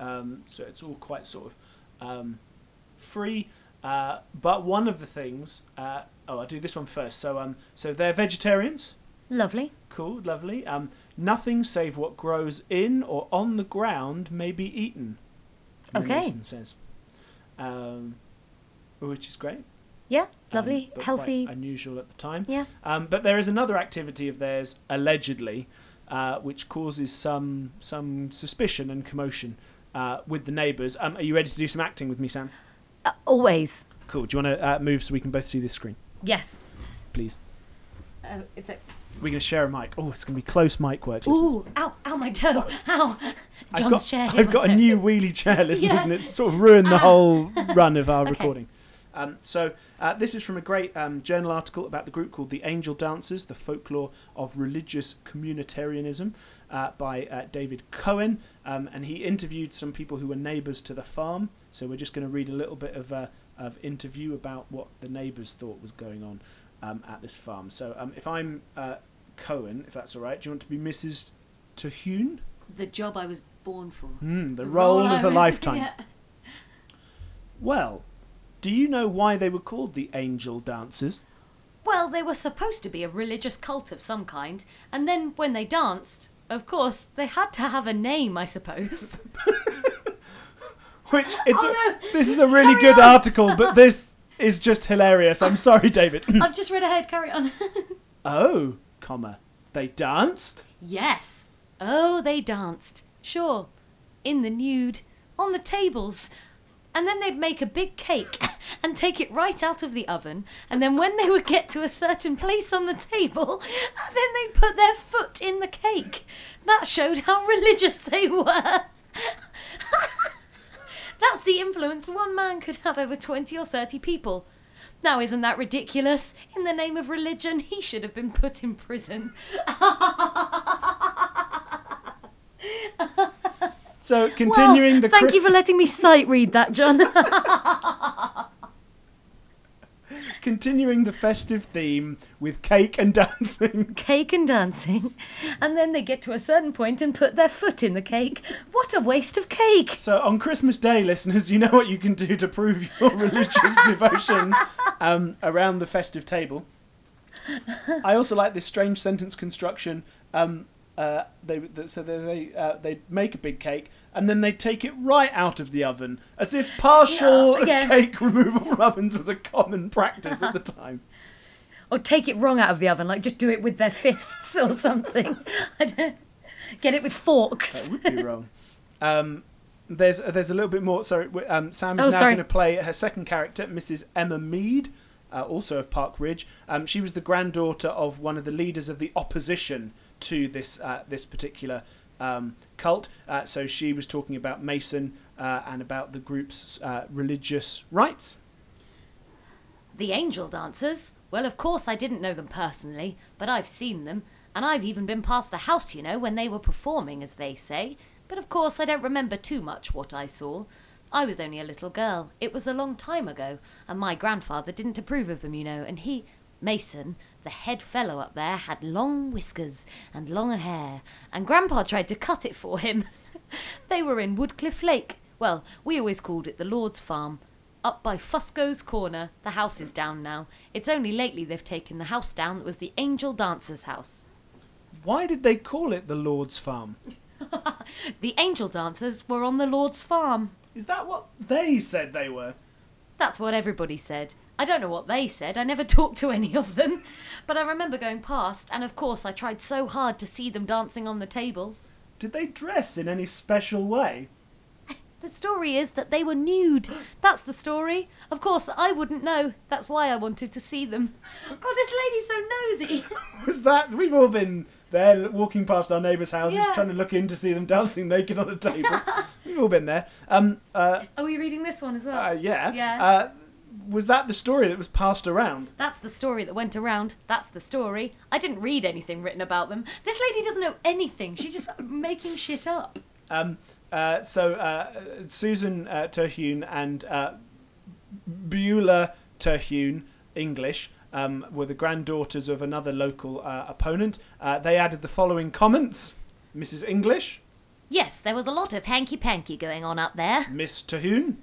[0.00, 1.52] Um, so it's all quite sort
[2.00, 2.38] of um,
[2.96, 3.48] free.
[3.84, 5.62] Uh, but one of the things.
[5.78, 7.20] Uh, oh, I'll do this one first.
[7.20, 8.94] So um, so they're vegetarians.
[9.30, 9.72] Lovely.
[9.88, 10.66] Cool, lovely.
[10.66, 15.18] Um, nothing save what grows in or on the ground may be eaten.
[15.94, 16.34] Okay.
[16.42, 16.74] Says,
[17.58, 18.14] um,
[19.00, 19.58] which is great.
[20.08, 20.22] Yeah.
[20.22, 20.86] um, Lovely.
[20.94, 21.46] but quite Healthy.
[21.46, 22.44] unusual at the time.
[22.48, 22.64] Yeah.
[22.84, 25.66] Um, but there is another activity of theirs allegedly,
[26.08, 29.56] uh, which causes some some suspicion and commotion
[29.94, 30.96] uh, with the neighbours.
[31.00, 32.50] Um, are you ready to do some acting with me, Sam?
[33.04, 33.86] Uh, always.
[34.06, 34.26] Cool.
[34.26, 36.58] Do you want to uh, move so we can both see this screen, Yes.
[37.14, 37.38] please?
[38.22, 38.76] Uh, it's a.
[39.16, 39.92] We're going to share a mic.
[39.96, 41.26] Oh, it's going to be close mic work.
[41.26, 41.64] Ooh!
[41.76, 41.92] Ow!
[42.06, 42.16] Ow!
[42.16, 42.66] My toe!
[42.88, 43.16] Ow!
[43.72, 44.28] I've got, chair.
[44.32, 46.02] I've got a new wheelie chair, listeners, Yeah.
[46.02, 46.98] and it's sort of ruined the Ah.
[46.98, 47.44] whole
[47.74, 48.30] run of our Okay.
[48.30, 48.68] recording.
[49.16, 52.50] Um, so uh, this is from a great um, journal article about the group called
[52.50, 56.32] the Angel Dancers: The Folklore of Religious Communitarianism
[56.70, 60.94] uh, by uh, David Cohen, um, and he interviewed some people who were neighbours to
[60.94, 61.48] the farm.
[61.70, 64.88] So we're just going to read a little bit of uh, of interview about what
[65.00, 66.40] the neighbours thought was going on
[67.08, 67.70] at this farm.
[67.70, 68.96] So um, if I'm uh,
[69.36, 71.30] Cohen, if that's all right, do you want to be Mrs.
[71.76, 72.40] Terhune?
[72.76, 74.06] The job I was born for.
[74.06, 75.76] Hmm, the, role, I of a was- lifetime.
[75.76, 75.92] yeah.
[77.60, 78.02] Well,
[78.60, 81.20] do you know why they were called the Angel Dancers?
[81.84, 85.52] Well, they were supposed to be a religious cult of some kind, and then when
[85.52, 89.18] they danced, of course, they had to have a name, I suppose.
[91.10, 92.12] Which it's Oh, a, no.
[92.12, 93.08] this is a really Carry good on.
[93.14, 95.42] article, but this is just hilarious.
[95.42, 96.24] I'm sorry, David.
[96.42, 97.50] I've just read ahead, carry on.
[98.24, 99.38] oh, comma,
[99.72, 100.64] they danced.
[100.80, 101.48] yes.
[101.80, 103.02] Oh, they danced.
[103.20, 103.66] Sure.
[104.22, 105.00] In the nude.
[105.38, 106.30] On the tables.
[106.94, 108.40] And then they'd make a big cake
[108.82, 110.44] and take it right out of the oven.
[110.70, 113.60] And then when they would get to a certain place on the table,
[114.14, 116.24] then they'd put their foot in the cake.
[116.64, 118.82] That showed how religious they were.
[121.20, 124.46] That's the influence one man could have over 20 or 30 people.
[125.02, 126.34] Now, isn't that ridiculous?
[126.56, 129.32] In the name of religion, he should have been put in prison.
[134.04, 136.98] So continuing the Thank Chris- you for letting me sight read that, John.
[140.44, 143.94] continuing the festive theme with cake and dancing.
[143.94, 145.14] cake and dancing.
[145.58, 148.42] And then they get to a certain point and put their foot in the cake.
[148.70, 149.96] What a waste of cake!
[149.96, 153.86] So on Christmas Day, listeners, you know what you can do to prove your religious
[153.86, 154.52] devotion
[155.00, 156.66] um, around the festive table.
[158.04, 160.02] I also like this strange sentence construction.
[160.34, 160.66] Um,
[160.98, 164.84] uh, they so they they, uh, they make a big cake and then they take
[164.84, 167.88] it right out of the oven, as if partial Yeah, yeah.
[167.88, 171.00] cake removal from ovens was a common practice at the time.
[171.90, 174.56] Or take it wrong out of the oven, like just do it with their fists
[174.62, 175.36] or something.
[175.78, 176.16] I don't.
[176.80, 177.88] Get it with forks.
[177.88, 178.48] That would be wrong.
[179.00, 179.44] Um,
[179.88, 181.04] there's there's a little bit more.
[181.04, 184.04] Sorry, um, Sam is Oh, now going to play her second character, Mrs.
[184.16, 184.88] Emma Mead,
[185.32, 186.48] uh, also of Park Ridge.
[186.68, 190.80] Um, she was the granddaughter of one of the leaders of the opposition to this
[190.80, 191.82] uh, this particular
[192.20, 193.08] um, cult.
[193.28, 198.38] Uh, so she was talking about Mason uh, and about the group's uh, religious rites.
[199.96, 201.12] The angel dancers?
[201.30, 204.22] Well, of course I didn't know them personally, but I've seen them,
[204.54, 207.54] and I've even been past the house, you know, when they were performing, as they
[207.54, 207.96] say.
[208.28, 210.64] But of course I don't remember too much what I saw.
[211.12, 212.30] I was only a little girl.
[212.40, 215.84] It was a long time ago, and my grandfather didn't approve of them, you know,
[215.86, 216.24] and he.
[216.60, 222.08] Mason, the head fellow up there, had long whiskers and longer hair, and Grandpa tried
[222.08, 223.04] to cut it for him.
[223.88, 225.18] they were in Woodcliff Lake.
[225.38, 227.38] Well, we always called it the Lord's Farm,
[227.84, 229.30] up by Fusco's Corner.
[229.42, 230.46] The house is down now.
[230.72, 234.24] It's only lately they've taken the house down that was the Angel Dancer's house.
[235.02, 236.96] Why did they call it the Lord's Farm?
[238.20, 240.50] The Angel Dancers were on the Lord's farm.
[240.74, 242.54] Is that what they said they were?
[243.18, 244.34] That's what everybody said.
[244.58, 245.58] I don't know what they said.
[245.58, 247.02] I never talked to any of them.
[247.46, 250.64] But I remember going past, and of course, I tried so hard to see them
[250.66, 251.76] dancing on the table.
[252.18, 254.28] Did they dress in any special way?
[255.20, 256.86] The story is that they were nude.
[257.22, 258.10] That's the story.
[258.30, 259.54] Of course, I wouldn't know.
[259.70, 261.14] That's why I wanted to see them.
[261.48, 263.04] God, this lady's so nosy.
[263.46, 266.72] Was that we've all been there walking past our neighbours' houses Yeah.
[266.74, 268.90] trying to look in to see them dancing naked on a table?
[269.46, 270.06] we've all been there.
[270.28, 272.18] Um uh, Are we reading this one as well?
[272.22, 272.70] uh yeah.
[272.74, 273.02] Yeah.
[273.02, 273.30] Uh,
[273.88, 275.68] was that the story that was passed around?
[275.76, 277.14] That's the story that went around.
[277.26, 278.12] That's the story.
[278.30, 279.84] I didn't read anything written about them.
[280.04, 281.34] This lady doesn't know anything.
[281.34, 282.98] She's just making shit up.
[283.30, 283.58] Um,
[283.92, 284.92] uh, so uh,
[285.28, 287.32] Susan uh, Terhune and uh,
[288.48, 290.04] Beulah Terhune,
[290.34, 294.18] English, um, were the granddaughters of another local uh, opponent.
[294.40, 296.16] Uh, they added the following comments:
[296.56, 296.86] Mrs.
[296.86, 297.40] English,
[297.88, 300.46] Yes, there was a lot of hanky panky going on up there.
[300.50, 301.38] Miss Terhune,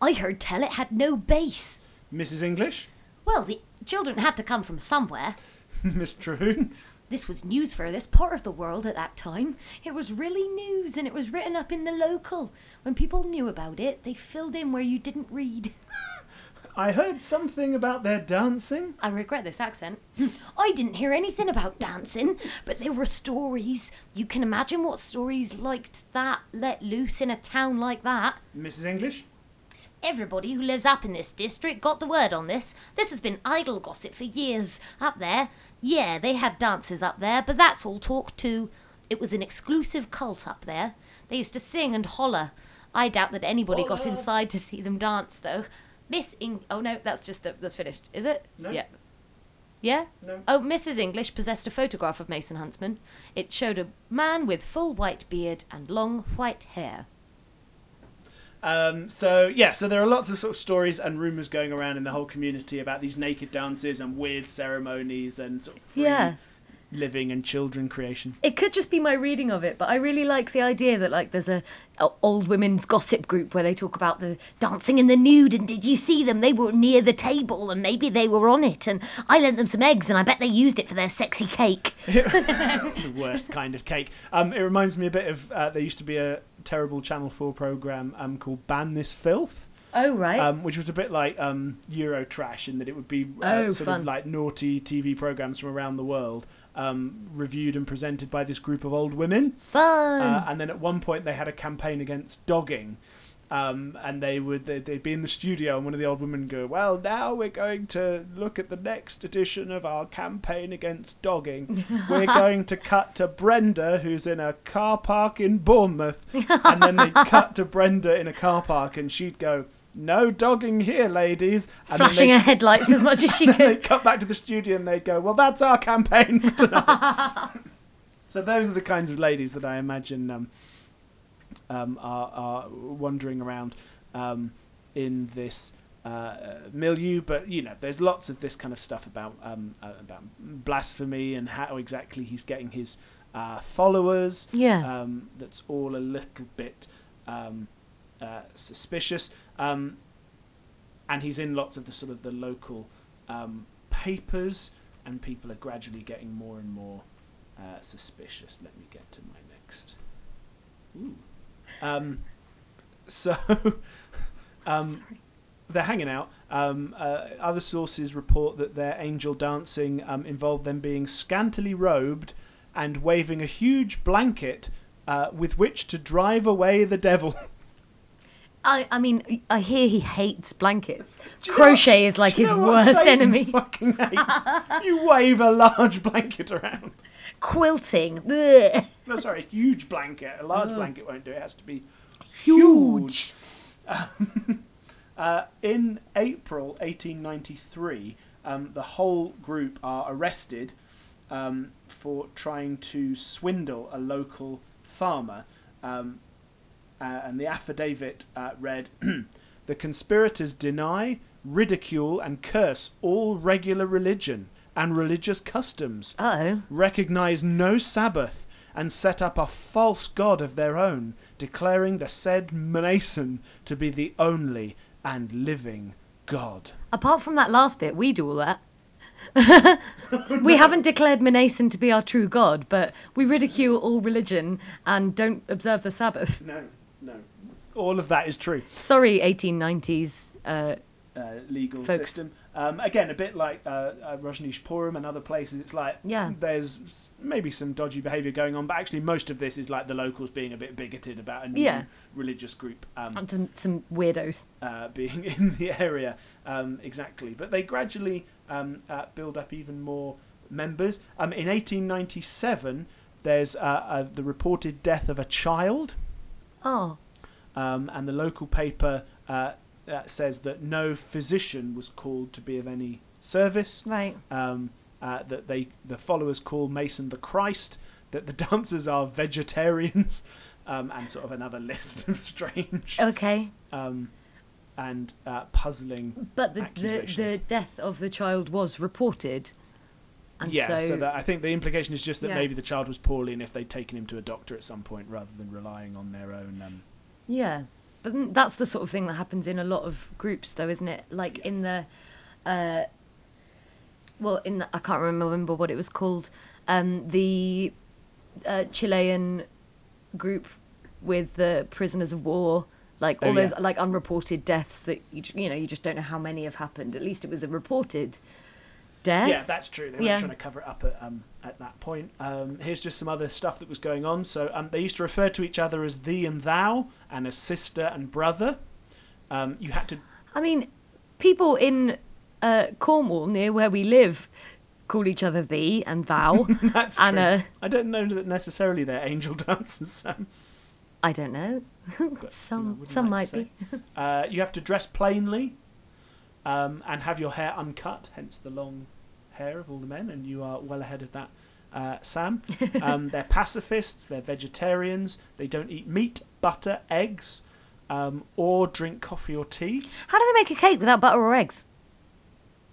[0.00, 1.80] I heard tell it had no base.
[2.12, 2.42] Mrs.
[2.42, 2.88] English,
[3.24, 5.36] Well, the children had to come from somewhere.
[5.82, 6.72] Miss Terhune,
[7.10, 9.56] This was news for this part of the world at that time.
[9.84, 12.52] It was really news and it was written up in the local.
[12.82, 15.72] When people knew about it, they filled in where you didn't read.
[16.76, 18.94] I heard something about their dancing.
[19.00, 19.98] I regret this accent.
[20.58, 23.90] I didn't hear anything about dancing, but there were stories.
[24.14, 28.36] You can imagine what stories like that let loose in a town like that.
[28.56, 28.84] Mrs.
[28.84, 29.24] English,
[30.02, 32.74] Everybody who lives up in this district got the word on this.
[32.96, 34.80] This has been idle gossip for years.
[35.00, 38.70] Up there, yeah, they had dances up there, but that's all talk too.
[39.10, 40.94] It was an exclusive cult up there.
[41.28, 42.52] They used to sing and holler.
[42.94, 45.64] I doubt that anybody got inside to see them dance, though.
[46.08, 46.64] Miss Eng.
[46.70, 48.08] Oh no, that's just the, that's finished.
[48.12, 48.46] Is it?
[48.58, 48.70] No.
[48.70, 48.86] Yeah.
[49.80, 50.06] Yeah?
[50.20, 50.42] No.
[50.48, 50.98] Oh, Mrs.
[50.98, 52.98] English possessed a photograph of Mason Huntsman.
[53.34, 57.06] It showed a man with full white beard and long white hair.
[58.62, 61.96] Um, so yeah, so there are lots of sort of stories and rumours going around
[61.96, 66.02] in the whole community about these naked dances and weird ceremonies and sort of free
[66.04, 66.34] Yeah.
[66.92, 68.34] living and children creation.
[68.42, 71.10] It could just be my reading of it, but I really like the idea that
[71.10, 71.62] like there's a,
[71.98, 75.66] a old women's gossip group where they talk about the dancing in the nude and
[75.68, 76.40] did you see them?
[76.40, 79.68] They were near the table and maybe they were on it and I lent them
[79.68, 81.94] some eggs and I bet they used it for their sexy cake.
[82.06, 84.10] the worst kind of cake.
[84.32, 87.30] Um, it reminds me a bit of uh, there used to be a terrible Channel
[87.30, 90.38] Four program um, called "Ban This Filth." Oh right.
[90.38, 93.64] Um, which was a bit like um, Euro trash in that it would be uh,
[93.66, 94.00] Oh, sort fun.
[94.02, 96.46] of like naughty TV programs from around the world,
[96.76, 99.50] um, reviewed and presented by this group of old women.
[99.58, 100.22] Fun.
[100.22, 102.98] Uh, and then at one point they had a campaign against dogging.
[103.52, 106.20] Um, and they would they'd, they'd be in the studio and one of the old
[106.20, 110.06] women would go well now we're going to look at the next edition of our
[110.06, 115.58] campaign against dogging we're going to cut to brenda who's in a car park in
[115.58, 119.64] bournemouth and then they'd cut to brenda in a car park and she'd go
[119.96, 123.82] no dogging here ladies and Flashing they'd- her headlights as much as she they'd could.
[123.82, 127.48] cut back to the studio and they'd go, "Well, that's our campaign for tonight."
[128.28, 130.48] so those are the kinds of ladies that I imagine um,
[131.70, 133.74] um, are, are wandering around
[134.12, 134.52] um,
[134.94, 135.72] in this
[136.04, 136.34] uh,
[136.72, 137.22] milieu.
[137.22, 141.34] But you know, there's lots of this kind of stuff about um, uh, about blasphemy
[141.34, 142.98] and how exactly he's getting his
[143.34, 144.48] uh, followers.
[144.52, 145.00] Yeah.
[145.00, 146.86] Um, that's all a little bit
[147.26, 147.68] um,
[148.20, 149.30] uh, suspicious.
[149.58, 149.98] Um,
[151.08, 152.88] and he's in lots of the sort of the local
[153.28, 154.70] um, papers,
[155.04, 157.02] and people are gradually getting more and more
[157.58, 158.58] uh, suspicious.
[158.62, 159.96] Let me get to my next.
[160.96, 161.16] Ooh.
[161.82, 162.20] Um,
[163.06, 163.36] so,
[164.66, 165.04] um,
[165.68, 166.30] they're hanging out.
[166.50, 172.34] Um, uh, other sources report that their angel dancing um, involved them being scantily robed
[172.74, 174.70] and waving a huge blanket
[175.06, 177.34] uh, with which to drive away the devil.
[178.64, 181.18] I, I mean, I hear he hates blankets.
[181.48, 183.44] Crochet is like his worst enemy.
[183.44, 184.46] Fucking hates.
[184.84, 186.92] you wave a large blanket around.
[187.40, 188.22] Quilting.
[188.26, 190.36] No, sorry, a huge blanket.
[190.40, 191.30] A large blanket won't do.
[191.30, 191.82] It has to be
[192.24, 193.32] Huge.
[195.18, 200.72] Uh, in April 1893, um, the whole group are arrested
[201.30, 205.44] um, for trying to swindle a local farmer.
[205.82, 206.20] Um,
[207.00, 208.88] uh, and the affidavit uh, read
[209.66, 216.62] The conspirators deny, ridicule, and curse all regular religion and religious customs, Oh.
[216.70, 222.52] recognize no Sabbath, and set up a false god of their own, declaring the said
[222.52, 225.94] Mason to be the only and living
[226.26, 226.72] God.
[226.92, 228.60] Apart from that last bit, we do all that.
[230.42, 235.14] we haven't declared Manason to be our true God, but we ridicule all religion and
[235.14, 236.40] don't observe the Sabbath.
[236.42, 236.64] No, no.
[237.80, 238.62] All of that is true.
[238.72, 240.36] Sorry, 1890s.
[240.44, 240.76] Uh,
[241.16, 242.10] uh, legal Folks.
[242.12, 242.30] system.
[242.54, 243.68] Um, again, a bit like uh,
[244.02, 245.60] uh, Rajneeshpuram and other places.
[245.60, 246.32] It's like Yeah.
[246.38, 246.78] there's
[247.20, 250.30] maybe some dodgy behaviour going on, but actually most of this is like the locals
[250.30, 251.84] being a bit bigoted about a new Yeah.
[252.14, 254.46] religious group um, and some, some weirdos.
[254.62, 256.16] uh, being in the area.
[256.46, 260.16] Um, exactly, but they gradually um, uh, build up even more
[260.48, 261.00] members.
[261.18, 262.86] Um, in 1897,
[263.22, 265.94] there's uh, uh, the reported death of a child
[266.64, 266.98] Oh,
[267.60, 269.52] um, and the local paper uh,
[269.88, 273.82] uh, says that no physician was called to be of any service.
[273.86, 274.16] right.
[274.30, 274.70] Um,
[275.02, 277.78] uh, that they the followers call Mason the Christ.
[278.10, 280.22] That the dancers are vegetarians,
[280.66, 283.50] um, and sort of another list of strange Okay.
[283.72, 284.10] um,
[284.76, 286.28] and uh, puzzling.
[286.34, 289.52] But the, the, the death of the child was reported.
[290.40, 292.34] And yeah, so, so, that I think the implication is just that Yeah.
[292.36, 294.82] maybe the child was poorly, and if they'd taken him to a doctor at some
[294.82, 296.62] point rather than relying on their own.
[296.64, 296.82] Um,
[297.26, 297.64] Yeah,
[298.02, 300.88] but that's the sort of thing that happens in a lot of groups, though, isn't
[300.88, 301.04] it?
[301.10, 301.86] Like in the,
[302.46, 302.84] uh,
[304.18, 306.30] well, in the I can't remember what it was called,
[306.66, 307.72] um, the
[308.46, 309.44] uh, Chilean
[310.16, 310.48] group
[311.02, 312.66] with the prisoners of war,
[313.00, 313.60] like Oh, all those yeah.
[313.60, 316.96] like unreported deaths that you you know you just don't know how many have happened.
[316.96, 318.18] At least it was a reported
[319.02, 319.28] death.
[319.28, 319.90] Yeah, that's true.
[319.90, 320.18] They were Yeah.
[320.18, 322.10] trying to cover it up at, um, at that point.
[322.20, 324.24] Um, here's just some other stuff that was going on.
[324.24, 327.34] So um, they used to refer to each other as thee and thou, and as
[327.36, 328.58] sister and brother.
[329.30, 329.98] Um, you had to.
[330.34, 330.70] I mean,
[331.18, 331.96] people in
[332.42, 334.28] uh, Cornwall, near where we live,
[334.88, 336.46] call each other thee and thou.
[336.62, 337.04] That's true.
[337.06, 340.02] and uh, I don't know that necessarily they're angel dancers.
[340.04, 340.26] Um,
[341.02, 341.62] I don't know.
[341.98, 343.78] but, you know, some some like might be.
[343.96, 345.56] Uh, you have to dress plainly,
[346.44, 348.10] um, and have your hair uncut.
[348.14, 348.86] Hence the long
[349.32, 351.28] hair of all the men, and you are well ahead of that.
[351.72, 352.42] Uh, Sam,
[352.82, 354.06] um, they're pacifists.
[354.06, 355.18] They're vegetarians.
[355.36, 357.42] They don't eat meat, butter, eggs,
[357.88, 359.86] um, or drink coffee or tea.
[360.08, 361.66] How do they make a cake without butter or eggs?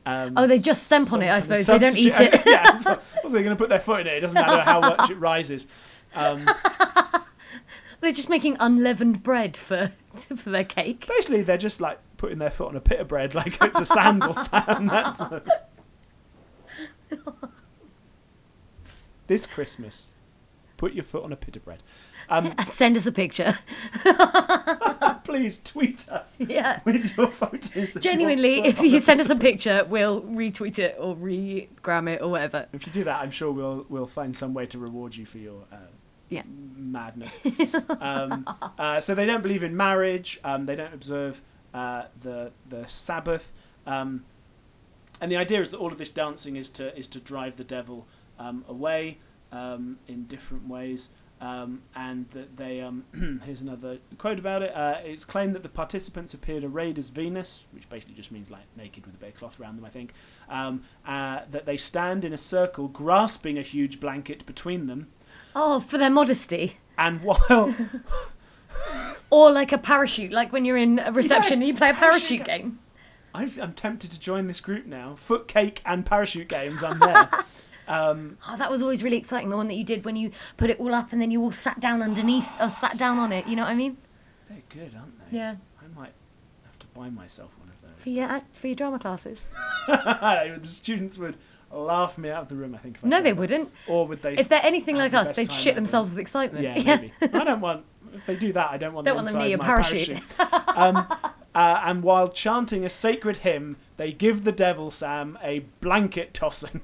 [0.06, 1.66] Um, Oh, they just stamp on it, I suppose.
[1.68, 2.42] They don't eat it.
[2.46, 4.14] yeah, so- they're going to put their foot in it.
[4.14, 5.66] It doesn't matter how much it rises.
[6.16, 6.44] Um,
[8.00, 11.06] They're just making unleavened bread for for their cake.
[11.08, 13.86] basically, they're just like putting their foot on a pit of bread like it's a
[13.86, 14.34] sandal.
[14.36, 15.42] Sam, that's the...
[19.28, 20.08] this Christmas.
[20.78, 21.82] Put your foot on a pit of bread.
[22.30, 23.58] Um, Send us a picture.
[25.24, 26.82] please tweet us Yeah.
[26.86, 27.96] with your photos.
[27.96, 32.30] Genuinely, your if you send us a picture, we'll retweet it or regram it or
[32.30, 32.68] whatever.
[32.74, 35.40] If you do that, I'm sure we'll we'll find some way to reward you for
[35.40, 35.78] your uh,
[36.30, 36.44] Yeah.
[36.46, 37.42] madness.
[38.00, 38.46] um,
[38.78, 40.40] uh, so they don't believe in marriage.
[40.44, 41.42] Um, they don't observe
[41.78, 43.46] uh, the the Sabbath.
[43.86, 44.24] Um,
[45.22, 47.64] and the idea is that all of this dancing is to is to drive the
[47.78, 48.06] devil
[48.40, 49.18] um, away
[49.52, 51.10] um, in different ways.
[51.40, 53.04] Um, and that they um,
[53.46, 54.72] here's another quote about it.
[54.76, 58.64] Uh, it's claimed that the participants appeared arrayed as Venus, which basically just means like
[58.76, 60.14] naked with a bit of cloth around them, I think.
[60.50, 65.10] Um, uh, that they stand in a circle, grasping a huge blanket between them,
[65.56, 66.78] Oh, for their modesty.
[66.98, 67.76] and while
[69.30, 71.94] Or like a parachute, like when you're in a reception Yes, and you play a
[71.94, 72.80] parachute parachute game.
[73.34, 76.82] I've, I'm tempted to join this group now, foot cake and parachute games.
[76.84, 77.30] I'm there.
[77.88, 79.50] um, Oh, that was always really exciting.
[79.50, 81.52] The one that you did when you put it all up and then you all
[81.52, 83.46] sat down underneath or sat down on it.
[83.48, 83.98] You know what I mean?
[84.50, 85.38] they're good, aren't they?
[85.38, 85.56] Yeah.
[85.82, 86.14] I might
[86.64, 88.02] have to buy myself one of those.
[88.04, 89.48] For your act, for your drama classes.
[89.88, 91.38] the students would
[91.72, 92.74] laugh me out of the room.
[92.76, 92.98] I think.
[92.98, 93.38] If I No, they that.
[93.40, 93.72] wouldn't.
[93.88, 94.38] Or would they?
[94.38, 96.64] If they're anything like us, they'd shit themselves with excitement.
[96.64, 97.14] Yeah, maybe.
[97.22, 97.84] I don't want.
[98.14, 99.06] If they do that, I don't want.
[99.06, 100.20] Don't them want them near your my parachute.
[100.76, 101.08] um,
[101.56, 106.82] uh, and while chanting a sacred hymn, they give the devil Sam a blanket tossing.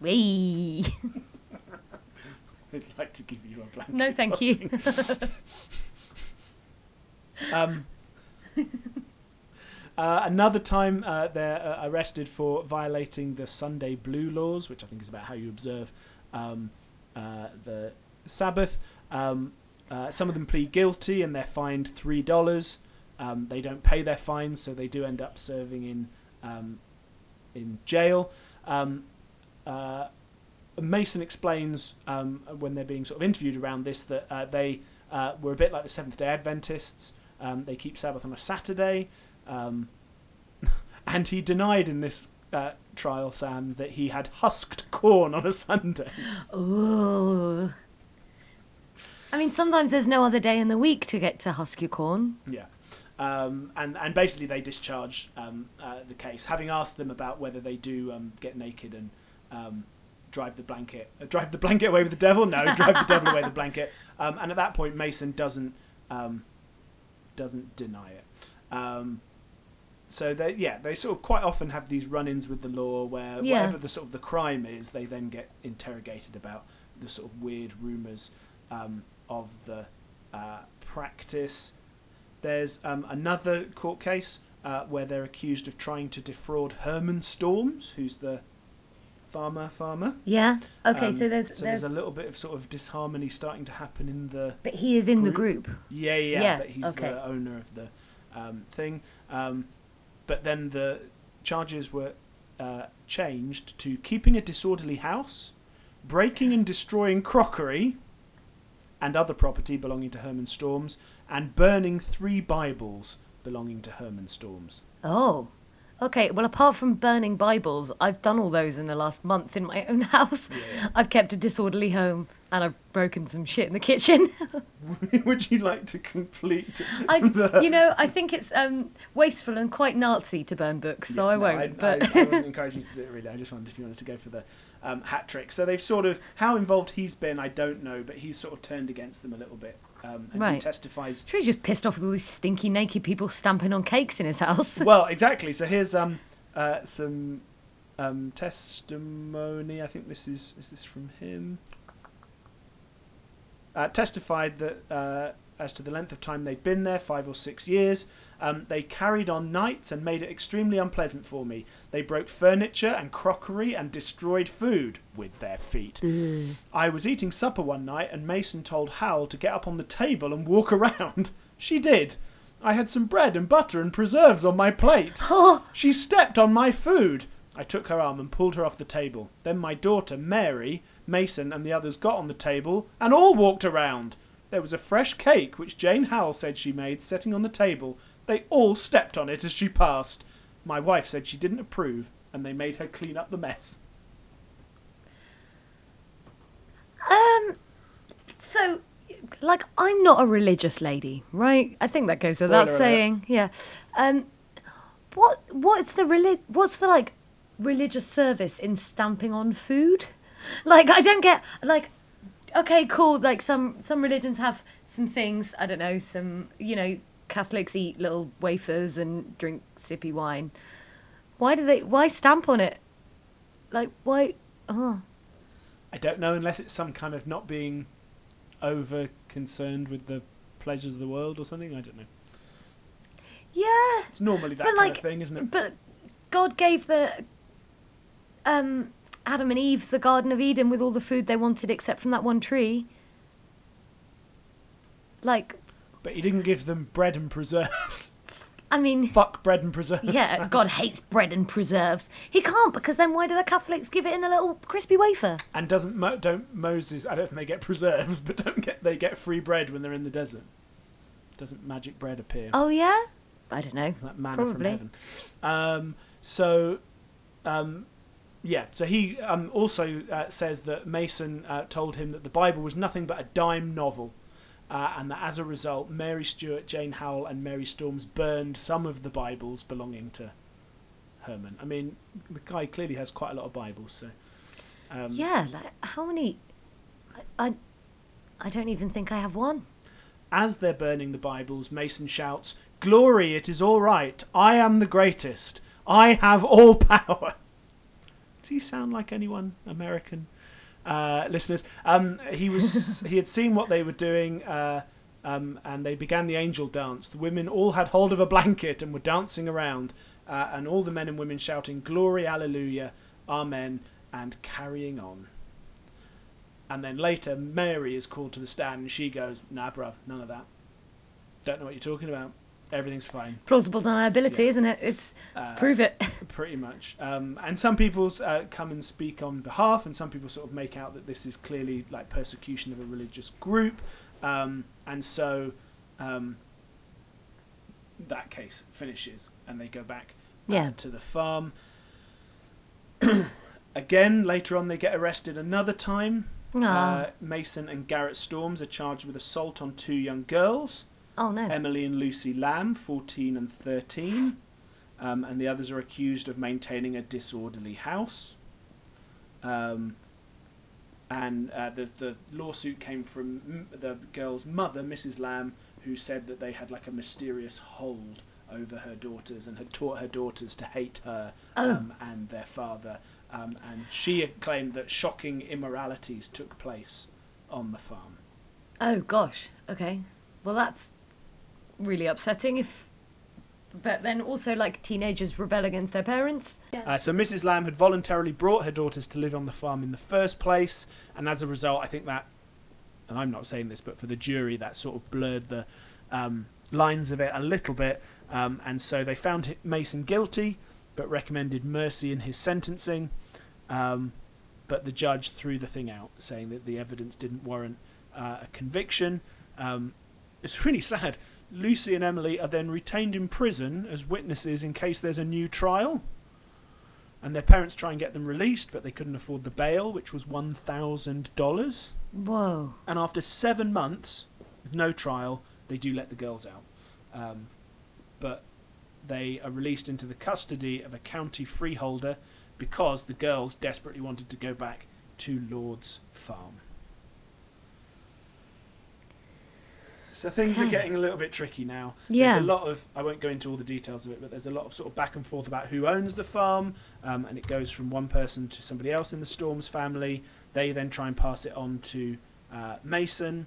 [0.00, 0.86] Wee.
[2.72, 3.94] I'd like to give you a blanket.
[3.94, 4.70] No, thank you.
[7.52, 7.86] Um,
[9.96, 14.86] uh, another time uh, they're uh, arrested for violating the Sunday Blue laws, which I
[14.86, 15.92] think is about how you observe
[16.32, 16.70] um,
[17.16, 17.92] uh, the
[18.26, 18.78] Sabbath.
[19.10, 19.52] Um,
[19.90, 22.78] uh, some of them plead guilty and they're fined three dollars.
[23.18, 26.08] Um, they don't pay their fines, so they do end up serving in
[26.42, 26.78] um,
[27.54, 28.30] in jail.
[28.66, 29.04] Um,
[29.66, 30.08] uh,
[30.80, 34.80] Mason explains um, when they're being sort of interviewed around this that uh, they
[35.10, 37.12] uh, were a bit like the Seventh Day Adventists.
[37.40, 39.08] Um, they keep Sabbath on a Saturday,
[39.46, 39.88] um,
[41.06, 45.52] and he denied in this uh, trial, Sam, that he had husked corn on a
[45.52, 46.10] Sunday.
[46.54, 47.72] Ooh.
[49.32, 51.88] I mean, sometimes there's no other day in the week to get to husk your
[51.88, 52.36] corn.
[52.48, 52.66] Yeah.
[53.18, 57.60] Um, and, and basically they discharge um, uh, the case, having asked them about whether
[57.60, 59.10] they do um, get naked and
[59.52, 59.84] um,
[60.30, 62.46] drive the blanket, uh, drive the blanket away with the devil.
[62.46, 63.92] No, drive the devil away with the blanket.
[64.18, 65.74] Um, and at that point, Mason doesn't
[66.10, 66.44] um,
[67.36, 68.24] doesn't deny it.
[68.74, 69.20] Um,
[70.08, 73.40] so they yeah they sort of quite often have these run-ins with the law where
[73.42, 73.60] Yeah.
[73.60, 76.64] whatever the sort of the crime is, they then get interrogated about
[77.00, 78.30] the sort of weird rumours
[78.70, 79.86] um, of the
[80.34, 81.72] uh, practice.
[82.42, 87.90] There's um, another court case uh, where they're accused of trying to defraud Herman Storms,
[87.96, 88.40] who's the
[89.30, 90.14] farmer farmer.
[90.24, 90.58] Yeah.
[90.84, 91.06] Okay.
[91.06, 93.72] Um, so there's so there's, there's a little bit of sort of disharmony starting to
[93.72, 95.64] happen in the but he is in the group.
[95.64, 95.78] group.
[95.88, 97.10] yeah yeah, Yeah, but he's okay.
[97.10, 97.88] the owner of the
[98.34, 99.02] um, thing.
[99.30, 99.66] Um,
[100.26, 101.00] but then the
[101.42, 102.12] charges were
[102.58, 105.52] uh, changed to keeping a disorderly house,
[106.04, 107.96] breaking and destroying crockery
[109.00, 110.98] and other property belonging to Herman Storms,
[111.28, 114.82] and burning three Bibles belonging to Herman Storms.
[115.02, 115.48] Oh.
[116.02, 119.66] Okay, well, apart from burning Bibles, I've done all those in the last month in
[119.66, 120.48] my own house.
[120.94, 124.30] I've kept a disorderly home and I've broken some shit in the kitchen.
[125.24, 126.80] Would you like to complete?
[127.08, 131.14] I, the- you know, I think it's um, wasteful and quite Nazi to burn books,
[131.14, 131.60] so Yeah, I no, won't.
[131.60, 133.28] I, but I, I wasn't encouraging you to do it really.
[133.28, 134.42] I just wondered if you wanted to go for the
[134.82, 135.52] um, hat trick.
[135.52, 138.62] So they've sort of how involved he's been, I don't know, but he's sort of
[138.62, 139.76] turned against them a little bit.
[140.02, 140.60] Um, and he Right.
[140.60, 141.24] testifies.
[141.28, 144.24] sure he's just pissed off with all these stinky naked people stamping on cakes in
[144.26, 144.80] his house.
[144.82, 145.52] well, exactly.
[145.52, 146.18] So here's um
[146.56, 147.42] uh, some
[147.98, 149.82] um, testimony.
[149.82, 151.58] I think this is is this from him.
[153.74, 157.34] Uh, testified that uh, as to the length of time they'd been there, five or
[157.34, 158.06] six years,
[158.40, 161.66] um, they carried on nights and made it extremely unpleasant for me.
[161.90, 166.00] They broke furniture and crockery and destroyed food with their feet.
[166.72, 169.84] I was eating supper one night and Mason told Hal to get up on the
[169.84, 171.30] table and walk around.
[171.58, 172.16] She did.
[172.62, 175.20] I had some bread and butter and preserves on my plate.
[175.72, 177.26] She stepped on my food.
[177.54, 179.28] I took her arm and pulled her off the table.
[179.42, 183.64] Then my daughter, Mary, Mason, and the others got on the table and all walked
[183.64, 184.16] around.
[184.50, 187.98] There was a fresh cake which Jane Howell said she made setting on the table.
[188.26, 190.24] They all stepped on it as she passed.
[190.64, 193.78] My wife said she didn't approve and they made her clean up the mess.
[197.10, 197.56] Um,
[198.38, 198.80] so,
[199.40, 201.76] like, I'm not a religious lady, right?
[201.80, 202.78] I think that goes without Spoiler alert.
[202.78, 203.24] saying.
[203.26, 203.48] Yeah.
[203.96, 204.26] Um,
[205.14, 207.14] what what's the relig- What's the like
[207.58, 210.06] religious service in stamping on food?
[210.64, 211.90] Like, I don't get like.
[212.56, 213.20] Okay, cool.
[213.20, 215.54] Like some some religions have some things.
[215.58, 215.98] I don't know.
[215.98, 220.50] Some you know Catholics eat little wafers and drink sippy wine.
[221.38, 221.82] Why do they?
[221.82, 222.78] Why stamp on it?
[223.70, 224.34] Like why?
[224.68, 225.02] Oh.
[225.92, 227.86] I don't know unless it's some kind of not being
[228.62, 230.22] over concerned with the
[230.58, 231.74] pleasures of the world or something.
[231.74, 232.04] I don't know.
[233.52, 234.08] Yeah.
[234.08, 235.50] It's normally that but kind like, of thing, isn't it?
[235.50, 235.72] But
[236.30, 237.24] God gave the
[238.44, 238.92] um,
[239.26, 242.10] Adam and Eve the Garden of Eden with all the food they wanted except from
[242.10, 242.86] that one tree.
[245.22, 245.56] Like,
[246.02, 248.10] But he didn't give them bread and preserves.
[248.72, 250.04] I mean, Fuck bread and preserves.
[250.04, 252.08] yeah, God hates bread and preserves.
[252.30, 255.38] He can't because then why do the Catholics give it in a little crispy wafer?
[255.52, 257.04] And doesn't Mo- don't Moses?
[257.04, 259.92] I don't think they get preserves, but don't get they get free bread when they're
[259.92, 260.44] in the desert?
[261.36, 262.50] Doesn't magic bread appear?
[262.54, 262.96] Oh yeah,
[263.50, 263.92] I don't know.
[264.02, 264.54] like manna probably.
[264.54, 264.90] from heaven.
[265.42, 266.78] Um, so,
[267.44, 267.86] um,
[268.42, 268.66] yeah.
[268.70, 272.76] So he um, also uh, says that Mason uh, told him that the Bible was
[272.76, 274.12] nothing but a dime novel,
[274.70, 278.86] uh, and that as a result, Mary Stuart, Jane Howell, and Mary Storms burned some
[278.86, 280.32] of the Bibles belonging to
[281.22, 281.56] Herman.
[281.60, 281.96] I mean,
[282.30, 283.92] the guy clearly has quite a lot of Bibles.
[283.92, 284.10] So,
[284.90, 286.38] um, Yeah, like how many?
[287.38, 287.54] I, I,
[288.40, 289.66] I don't even think I have one.
[290.32, 294.24] As they're burning the Bibles, Mason shouts, Glory, it is all right.
[294.34, 295.60] I am the greatest.
[295.86, 297.34] I have all power.
[298.50, 300.26] He sound like anyone American?
[300.84, 304.82] Uh, listeners, um, he was he had seen what they were doing, uh,
[305.24, 307.06] um, and they began the angel dance.
[307.06, 309.94] The women all had hold of a blanket and were dancing around,
[310.28, 312.92] uh, and all the men and women shouting "Glory, Alleluia,
[313.28, 313.80] Amen,"
[314.12, 315.28] and carrying on.
[316.68, 320.20] And then later, Mary is called to the stand, and she goes, "Nah, bruv, none
[320.20, 320.44] of that.
[321.44, 322.32] Don't know what you're talking about.
[322.72, 324.78] Everything's fine." Plausible deniability, isn't it?
[324.82, 326.02] It's Uh, prove it.
[326.28, 326.96] pretty much.
[327.00, 330.54] Um, and some people uh, come and speak on behalf, and some people sort of
[330.54, 333.80] make out that this is clearly like persecution of a religious group,
[334.22, 335.52] um, and so
[335.98, 336.36] um,
[338.08, 340.14] that case finishes, and they go back
[340.46, 340.70] Yeah.
[340.78, 341.52] to the farm.
[343.74, 346.28] Again, later on, they get arrested another time.
[346.54, 347.02] Ah.
[347.02, 350.84] Uh, Mason and Garrett Storms are charged with assault on two young girls.
[351.20, 351.42] Oh no.
[351.46, 354.36] Emily and Lucy Lamb, 14 and 13.
[354.98, 358.34] Um, and the others are accused of maintaining a disorderly house.
[359.42, 359.96] Um,
[361.10, 365.18] and uh, the, the lawsuit came from m- the girl's mother, Mrs.
[365.18, 365.54] Lamb,
[365.84, 369.98] who said that they had like a mysterious hold over her daughters and had taught
[369.98, 371.70] her daughters to hate her Oh.
[371.70, 372.98] um, and their father.
[373.32, 377.06] Um, and she claimed that shocking immoralities took place
[377.48, 378.18] on the farm.
[378.80, 379.48] Oh gosh.
[379.68, 380.00] Okay.
[380.44, 380.90] Well, that's
[381.80, 382.56] really upsetting.
[382.58, 382.86] If,
[383.82, 386.60] but then also like teenagers rebel against their parents.
[386.74, 387.44] Uh, so Mrs.
[387.44, 390.86] Lamb had voluntarily brought her daughters to live on the farm in the first place,
[391.16, 392.26] and as a result, I think that,
[393.08, 395.66] and I'm not saying this, but for the jury, that sort of blurred the
[396.10, 400.58] um, lines of it a little bit, um, and so they found Mason guilty,
[400.96, 403.10] but recommended mercy in his sentencing.
[403.68, 404.12] Um,
[404.70, 407.76] but the judge threw the thing out, saying that the evidence didn't warrant
[408.16, 409.20] uh, a conviction.
[409.58, 409.94] Um,
[410.42, 411.18] it's really sad.
[411.52, 415.48] Lucy and Emily are then retained in prison as witnesses in case there's a new
[415.48, 416.02] trial.
[417.22, 420.12] And their parents try and get them released, but they couldn't afford the bail, which
[420.12, 421.88] was $1,000.
[422.12, 422.74] Whoa.
[422.86, 424.26] And after seven months,
[424.62, 426.62] with no trial, they do let the girls out.
[427.12, 427.48] Um,
[428.20, 428.42] but
[429.06, 432.16] they are released into the custody of a county freeholder
[432.58, 434.86] because the girls desperately wanted to go back
[435.18, 436.60] to Lord's farm.
[440.12, 441.94] So things are getting a little bit tricky now.
[442.08, 442.32] Yeah.
[442.34, 444.46] There's a lot of I won't go into all the details of it, but there's
[444.46, 447.38] a lot of sort of back and forth about who owns the farm, um, and
[447.38, 450.22] it goes from one person to somebody else in the Storms family.
[450.52, 452.16] They then try and pass it on to
[452.52, 453.46] uh, Mason,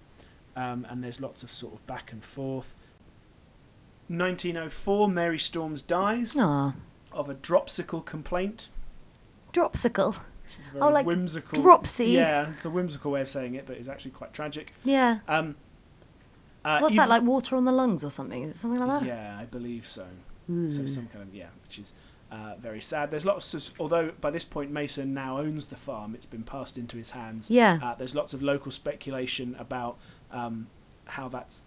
[0.56, 2.76] um, and there's lots of sort of back and forth.
[4.10, 6.74] 1904, Mary Storms dies Aw.
[7.12, 8.68] of a dropsical complaint.
[9.54, 10.16] Dropsicle.
[10.44, 11.62] Which is a very Oh, like whimsical.
[11.62, 12.08] dropsy.
[12.08, 14.74] Yeah, it's a whimsical way of saying it, but it's actually quite tragic.
[14.84, 15.20] Yeah.
[15.28, 15.56] Um,
[16.66, 17.24] uh, What's even- that like?
[17.24, 18.44] Water on the lungs or something?
[18.44, 19.08] Is it something like that?
[19.08, 20.06] Yeah, I believe so.
[20.48, 21.94] So some kind of yeah, which is
[22.32, 23.12] uh, very sad.
[23.12, 26.78] There's lots of although by this point Mason now owns the farm, it's been passed
[26.78, 27.50] into his hands.
[27.50, 27.80] Yeah.
[27.82, 29.98] Uh, there's lots of local speculation about
[30.32, 30.68] um,
[31.06, 31.66] how that's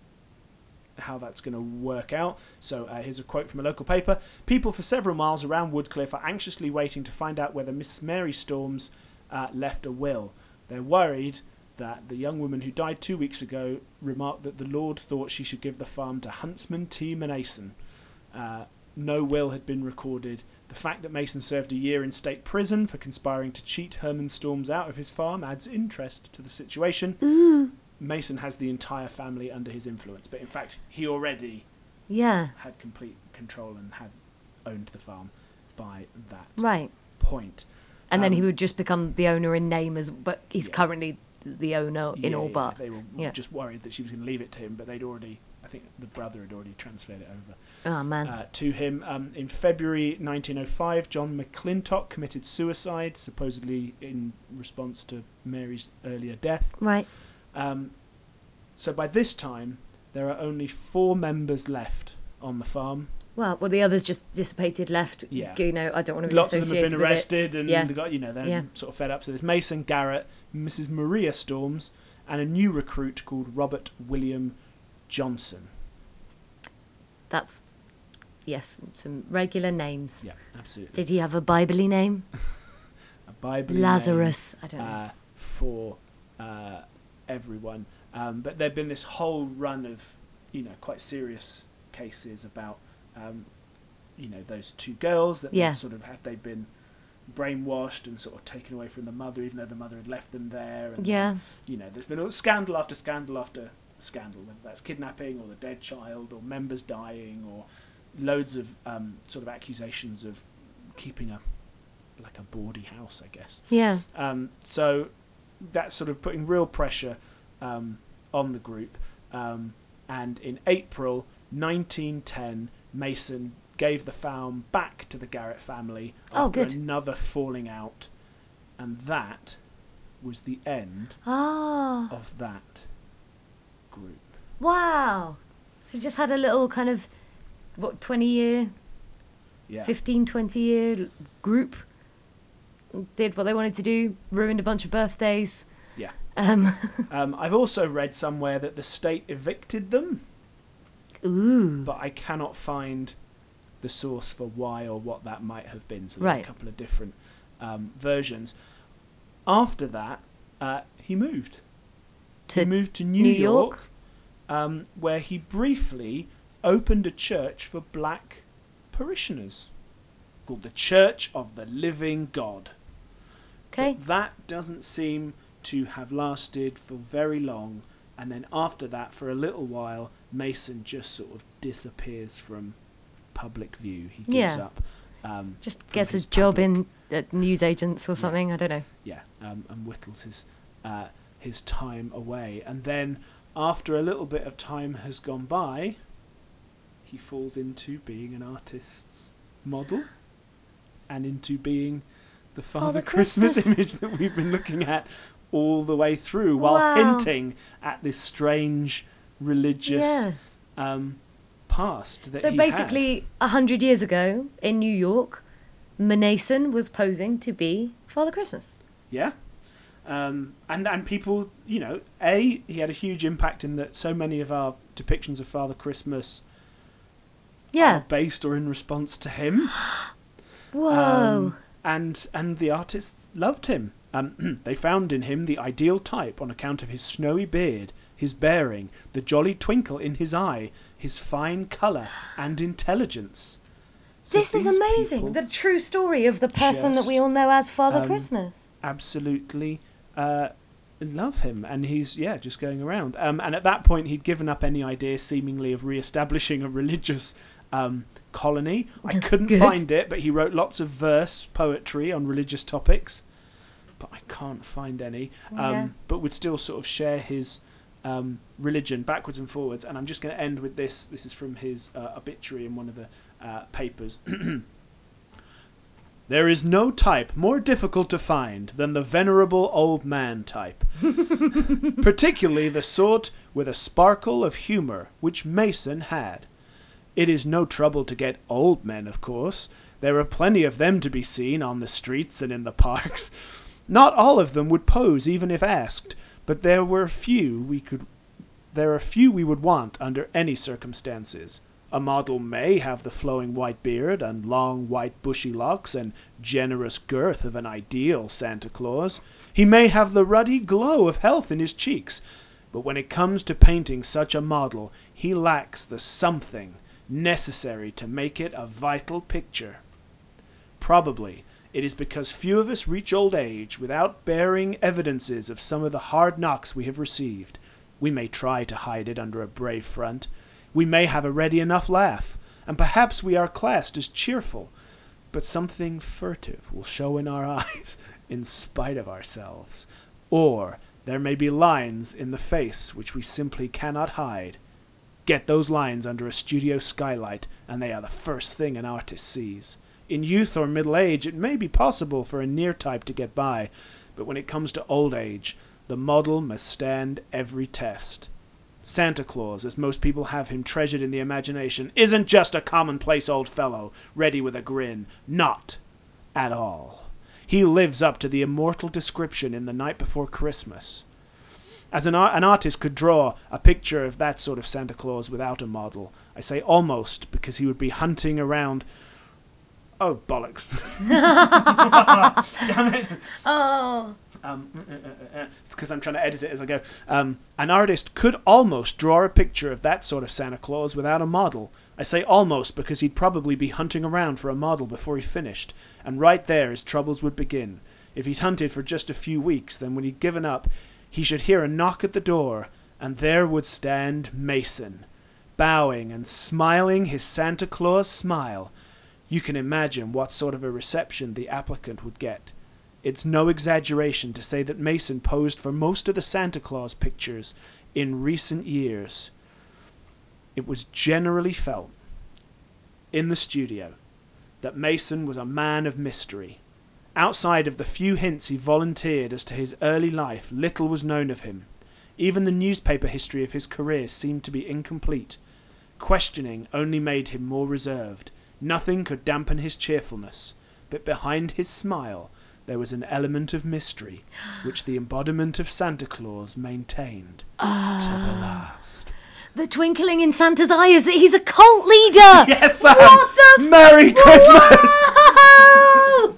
[0.99, 2.38] how that's going to work out.
[2.61, 6.12] So uh, here's a quote from a local paper: "People for several miles around Woodcliff
[6.12, 8.90] are anxiously waiting to find out whether Miss Mary Storms
[9.30, 10.32] uh, left a will.
[10.68, 11.40] They're worried."
[11.79, 15.45] That the young woman who died two weeks ago remarked that the Lord thought she
[15.45, 17.14] should give the farm to Huntsman T.
[17.14, 17.74] Mason.
[18.35, 18.64] Uh,
[18.97, 20.43] no will had been recorded.
[20.68, 24.31] The fact that Mason served a year in state prison for conspiring to cheat Herman
[24.31, 27.72] Storms out of his farm adds interest to the situation.
[28.01, 31.64] Mason has the entire family under his influence, but in fact, he already
[32.09, 32.49] Yeah.
[32.59, 34.11] had complete control and had
[34.64, 35.31] owned the farm
[35.77, 36.91] by that Right.
[37.18, 37.64] point.
[38.11, 40.74] And then he Um, would just become the owner in name as, but he's Yeah.
[40.74, 42.76] currently the owner in Yeah, all yeah, but.
[42.76, 43.30] They were yeah.
[43.30, 45.68] just worried that she was going to leave it to him, but they'd already, I
[45.68, 47.57] think the brother had already transferred it over.
[47.99, 48.26] Oh man.
[48.28, 49.05] uh, to him.
[49.07, 56.74] Um, in February 1905, John McClintock committed suicide, supposedly in response to Mary's earlier death.
[56.80, 57.07] right.
[57.55, 57.92] Um,
[58.76, 59.78] so by this time,
[60.12, 63.09] there are only four members left on the farm.
[63.34, 65.24] Well, well, the others just dissipated, left.
[65.30, 65.55] Yeah.
[65.59, 67.68] You know, I don't want to be Lots of them have been with arrested, and
[67.68, 67.84] Yeah.
[67.84, 68.62] they got you know they're Yeah.
[68.74, 69.24] sort of fed up.
[69.24, 70.26] So there's Mason Garrett,
[70.64, 70.88] Mrs.
[70.88, 71.90] Maria Storms,
[72.28, 74.54] and a new recruit called Robert William
[75.09, 75.68] Johnson.
[77.28, 77.61] That's
[78.44, 80.24] yes, some regular names.
[80.26, 80.94] Yeah, absolutely.
[80.94, 82.24] Did he have a biblically name?
[83.28, 83.82] a Bible name.
[83.82, 84.57] Lazarus.
[84.62, 84.86] I don't know.
[84.86, 85.96] uh, for
[86.38, 86.80] uh,
[87.28, 87.86] everyone.
[88.14, 90.02] Um, but there'd been this whole run of,
[90.52, 92.78] you know, quite serious cases about,
[93.16, 93.44] um,
[94.16, 95.72] you know, those two girls that Yeah.
[95.72, 96.66] sort of had they been
[97.35, 100.33] brainwashed and sort of taken away from the mother, even though the mother had left
[100.33, 100.93] them there.
[100.95, 101.37] And, Yeah.
[101.66, 105.55] You know, there's been a scandal after scandal after scandal, whether that's kidnapping or the
[105.55, 107.64] dead child or members dying or
[108.18, 110.43] loads of um, sort of accusations of
[110.97, 111.41] keeping a
[112.22, 113.61] like a bawdy house, I guess.
[113.68, 113.99] Yeah.
[114.14, 115.09] Um, so
[115.72, 117.16] that's sort of putting real pressure
[117.61, 117.99] um,
[118.33, 118.97] on the group.
[119.33, 119.74] Um,
[120.09, 126.64] and in April 1910, Mason gave the farm back to the Garrett family Oh, after
[126.64, 126.74] good.
[126.74, 128.09] another falling out,
[128.79, 129.57] and that
[130.22, 132.11] was the end Ah.
[132.11, 132.85] of that
[133.91, 134.18] group.
[134.61, 135.37] Wow.
[135.81, 137.07] So we just had a little kind of
[137.77, 138.70] what 20 year,
[139.68, 139.85] Yeah.
[139.85, 141.11] 15 20 year
[141.43, 141.77] group
[143.16, 145.66] did what they wanted to do, ruined a bunch of birthdays.
[145.97, 146.12] Yeah.
[146.37, 146.72] Um
[147.11, 150.20] Um, I've also read somewhere that the state evicted them,
[151.24, 151.85] ooh.
[151.85, 153.14] but I cannot find
[153.83, 156.09] the source for why or what that might have been.
[156.09, 156.45] So there Right.
[156.45, 157.14] a couple of different
[157.61, 158.55] um, versions.
[159.47, 160.20] After that,
[160.61, 161.61] uh, he moved.
[162.49, 163.91] To he moved to New, New York, York?
[164.49, 166.29] um, where he briefly
[166.64, 168.43] opened a church for black
[168.93, 169.68] parishioners
[170.47, 172.70] called the Church of the Living God.
[173.72, 173.95] Okay.
[173.95, 177.83] But that doesn't seem to have lasted for very long.
[178.18, 182.74] And then after that, for a little while, Mason just sort of disappears from
[183.37, 184.09] public view.
[184.09, 184.64] He gives Yeah.
[184.64, 184.82] up.
[185.22, 186.64] Um, Just gets his his job public-
[187.11, 188.51] in at newsagents or something.
[188.53, 188.82] I don't know.
[189.05, 190.47] yeah, um, and whittles his
[190.84, 191.09] uh,
[191.39, 192.62] his time away.
[192.66, 193.18] And then,
[193.55, 195.97] after a little bit of time has gone by,
[197.05, 199.30] he falls into being an artist's
[199.64, 200.05] model,
[201.09, 202.03] and into being
[202.55, 203.53] the Father, Father Christmas.
[203.55, 203.76] Christmas.
[203.76, 205.07] image that we've been looking at
[205.53, 206.95] all the way through, while Wow.
[207.18, 209.05] hinting at this strange
[209.41, 210.32] religious Yeah.
[210.78, 211.18] um,
[211.77, 215.43] past that So basically, a hundred years ago in New York,
[216.01, 218.77] Manason was posing to be Father Christmas.
[219.11, 219.33] Yeah.
[220.07, 224.14] Um, and and people, you know, a he had a huge impact in that so
[224.14, 226.43] many of our depictions of Father Christmas
[227.72, 228.03] Yeah.
[228.09, 229.68] based or in response to him.
[230.72, 230.91] Whoa.
[230.91, 233.93] Um, and and the artists loved him.
[234.14, 238.33] Um, they found in him the ideal type on account of his snowy beard, his
[238.35, 243.59] bearing, the jolly twinkle in his eye, his fine colour and intelligence.
[244.24, 245.32] So this is amazing.
[245.32, 248.70] The true story of the person that we all know as Father um, Christmas.
[248.82, 249.80] absolutely
[250.16, 250.49] uh,
[251.01, 253.16] love him, and he's yeah just going around.
[253.18, 257.34] Um, and at that point, he'd given up any idea, seemingly, of re-establishing a religious
[257.72, 258.88] um, colony.
[259.05, 259.61] I couldn't Good.
[259.61, 263.22] find it, but he wrote lots of verse poetry on religious topics.
[263.99, 265.30] But I can't find any.
[265.53, 265.88] Um, Yeah.
[266.09, 267.61] But would still sort of share his
[268.07, 269.84] um, religion backwards and forwards.
[269.84, 271.04] And I'm just going to end with this.
[271.04, 273.09] This is from his uh, obituary in one of the
[273.44, 274.18] uh, papers.
[276.28, 280.84] There is no type more difficult to find than the venerable old man type,
[282.02, 286.46] particularly the sort with a sparkle of humour which Mason had.
[287.14, 289.68] It is no trouble to get old men, of course.
[290.00, 293.30] There are plenty of them to be seen on the streets and in the parks.
[293.86, 296.16] Not all of them would pose even if asked,
[296.47, 298.07] but there were few we could
[298.74, 301.61] there are few we would want under any circumstances.
[301.90, 306.99] A model may have the flowing white beard and long white bushy locks and generous
[306.99, 309.22] girth of an ideal Santa Claus.
[309.51, 312.20] He may have the ruddy glow of health in his cheeks,
[312.70, 316.74] but when it comes to painting such a model, he lacks the something
[317.09, 319.78] necessary to make it a vital picture.
[320.80, 325.83] Probably it is because few of us reach old age without bearing evidences of some
[325.83, 327.59] of the hard knocks we have received.
[328.01, 330.29] We may try to hide it under a brave front.
[330.75, 334.71] We may have a ready enough laugh, and perhaps we are classed as cheerful,
[335.33, 337.97] but something furtive will show in our eyes
[338.29, 339.87] in spite of ourselves.
[340.31, 344.59] Or there may be lines in the face which we simply cannot hide.
[345.25, 349.27] Get those lines under a studio skylight, and they are the first thing an artist
[349.27, 349.77] sees.
[350.09, 353.34] In youth or middle age, it may be possible for a near type to get
[353.34, 353.70] by,
[354.14, 355.57] but when it comes to old age,
[355.88, 358.28] the model must stand every test.
[358.82, 363.28] Santa Claus, as most people have him treasured in the imagination, isn't just a commonplace
[363.28, 365.07] old fellow, ready with a grin.
[365.26, 365.78] Not
[366.36, 367.07] at all.
[367.44, 371.02] He lives up to the immortal description in The Night Before Christmas.
[371.92, 375.62] As an, an artist could draw a picture of that sort of Santa Claus without
[375.62, 378.84] a model, I say almost because he would be hunting around.
[380.01, 380.66] Oh, bollocks.
[382.68, 383.07] Damn it.
[383.44, 384.14] Oh.
[384.44, 386.80] Um, uh, uh, uh, it's because I'm trying to edit it as I go.
[387.09, 391.22] Um, an artist could almost draw a picture of that sort of Santa Claus without
[391.22, 391.72] a model.
[391.99, 395.75] I say almost because he'd probably be hunting around for a model before he finished,
[396.04, 397.80] and right there his troubles would begin.
[398.14, 400.68] If he'd hunted for just a few weeks, then when he'd given up,
[401.11, 402.68] he should hear a knock at the door,
[403.00, 405.07] and there would stand Mason,
[405.57, 408.71] bowing and smiling his Santa Claus smile.
[409.28, 412.53] You can imagine what sort of a reception the applicant would get.
[413.03, 417.54] It's no exaggeration to say that Mason posed for most of the Santa Claus pictures
[417.94, 419.30] in recent years.
[420.54, 421.90] It was generally felt
[423.12, 423.94] in the studio
[424.61, 426.61] that Mason was a man of mystery.
[427.14, 431.30] Outside of the few hints he volunteered as to his early life, little was known
[431.30, 431.66] of him.
[432.18, 435.38] Even the newspaper history of his career seemed to be incomplete.
[435.98, 438.30] Questioning only made him more reserved.
[438.61, 440.54] Nothing could dampen his cheerfulness,
[440.91, 442.30] but behind his smile
[442.66, 444.24] there was an element of mystery,
[444.64, 448.38] which the embodiment of Santa Claus maintained to the ah.
[448.41, 449.12] last.
[449.54, 452.45] The twinkling in Santa's eye is that he's a cult leader.
[452.49, 452.96] Yes, Sam!
[452.96, 454.80] What the Merry Christmas!
[454.83, 456.37] Whoa!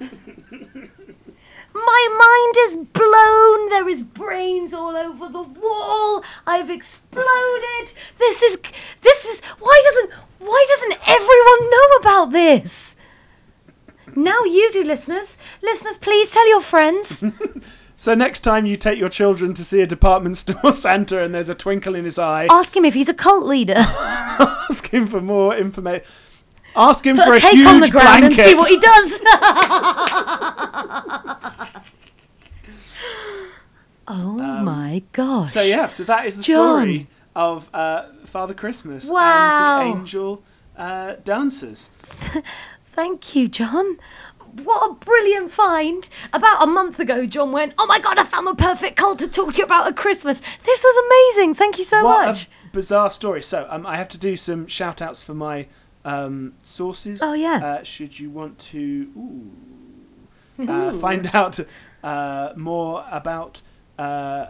[1.89, 3.69] My mind is blown.
[3.71, 6.23] There is brains all over the wall.
[6.47, 7.93] I've exploded.
[8.19, 8.59] This is
[9.01, 12.95] this is why doesn't why doesn't everyone know about this?
[14.15, 15.39] Now you do, listeners.
[15.63, 17.25] Listeners, please tell your friends.
[18.01, 21.49] So next time you take your children to see a department store Santa and there's
[21.49, 23.75] a twinkle in his eye, Ask him if he's a cult leader.
[23.77, 26.07] ask him for more information.
[26.77, 28.39] Ask him Put for a a cake huge on the ground blanket.
[28.39, 29.21] and see what he does.
[34.09, 35.57] Oh my gosh.
[35.57, 36.81] Um, So yeah, so that is the John.
[36.83, 37.07] story
[37.37, 39.81] of uh, Father Christmas Wow.
[39.83, 40.43] and the angel
[40.77, 41.89] uh, dancers.
[42.85, 43.99] Thank you, John.
[44.65, 46.09] What a brilliant find.
[46.33, 49.29] About a month ago, John went, Oh my god, I found the perfect cult to
[49.29, 50.41] talk to you about at Christmas.
[50.65, 51.07] This was
[51.37, 51.55] amazing.
[51.55, 52.47] Thank you so what much.
[52.47, 53.43] a bizarre story.
[53.43, 55.67] So um, I have to do some shout outs for my
[56.05, 57.21] um, sources.
[57.23, 57.61] Oh, yeah.
[57.63, 59.51] Uh, should you want to ooh,
[60.69, 61.61] uh, find out
[62.03, 63.61] uh, more about
[63.99, 64.47] uh,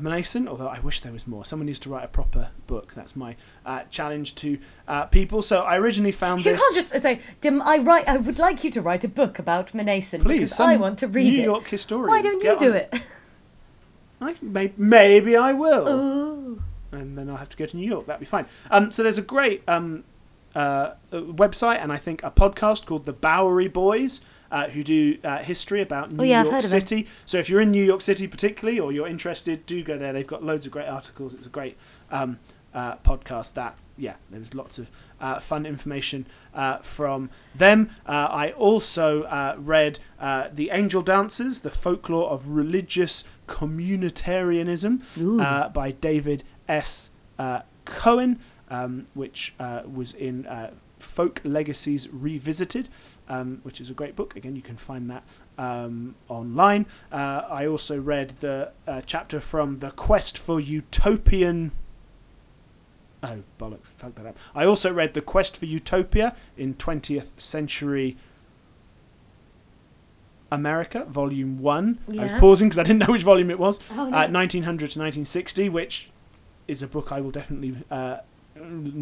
[0.00, 1.44] Mason, although I wish there was more.
[1.44, 2.92] Someone needs to write a proper book.
[2.94, 5.40] That's my uh, challenge to uh, people.
[5.40, 6.60] So I originally found You this.
[6.60, 8.08] can't just say, Dim, I write.
[8.08, 9.72] I would like you to write a book about
[10.22, 11.44] Please, because I want to read New it.
[11.44, 12.08] York historians.
[12.10, 12.94] Why don't you do on it?
[14.20, 15.88] I, may, maybe I will.
[15.88, 16.62] Ooh.
[16.92, 18.06] and then I'll have to go to New York.
[18.06, 18.46] That'd be fine.
[18.70, 20.04] Um, so there's a great um,
[20.54, 24.20] uh, uh, website and I think a podcast called the Bowery Boys.
[24.54, 26.80] Uh, who do uh, history about New Oh, yeah, York heard of them.
[26.80, 27.00] City?
[27.26, 30.12] So if you're in New York City particularly, or you're interested, do go there.
[30.12, 31.34] They've got loads of great articles.
[31.34, 31.76] It's a great
[32.18, 32.38] um,
[32.72, 33.54] uh, podcast.
[33.54, 33.72] That
[34.06, 34.86] yeah, there's lots of
[35.20, 36.26] uh, fun information
[36.62, 37.90] uh, from them.
[38.06, 45.00] Uh, I also uh, read uh, The Angel Dancers, The Folklore of Religious Communitarianism
[45.40, 47.10] uh, by David S.
[47.38, 48.38] Uh, Cohen,
[48.70, 50.70] um, which uh, was in uh,
[51.04, 52.88] Folk Legacies Revisited,
[53.28, 54.36] um, which is a great book.
[54.36, 55.22] Again, you can find that
[55.58, 56.86] um, online.
[57.12, 61.72] Uh, I also read the uh, chapter from The Quest for Utopian.
[63.22, 64.36] Oh, bollocks, fuck that up.
[64.54, 68.16] I also read The Quest for Utopia in 20th Century
[70.50, 71.98] America, Volume 1.
[72.18, 73.80] I was pausing because I didn't know which volume it was.
[73.92, 74.16] Oh, no.
[74.16, 76.10] uh, 1900 to 1960, which
[76.68, 78.18] is a book I will definitely uh,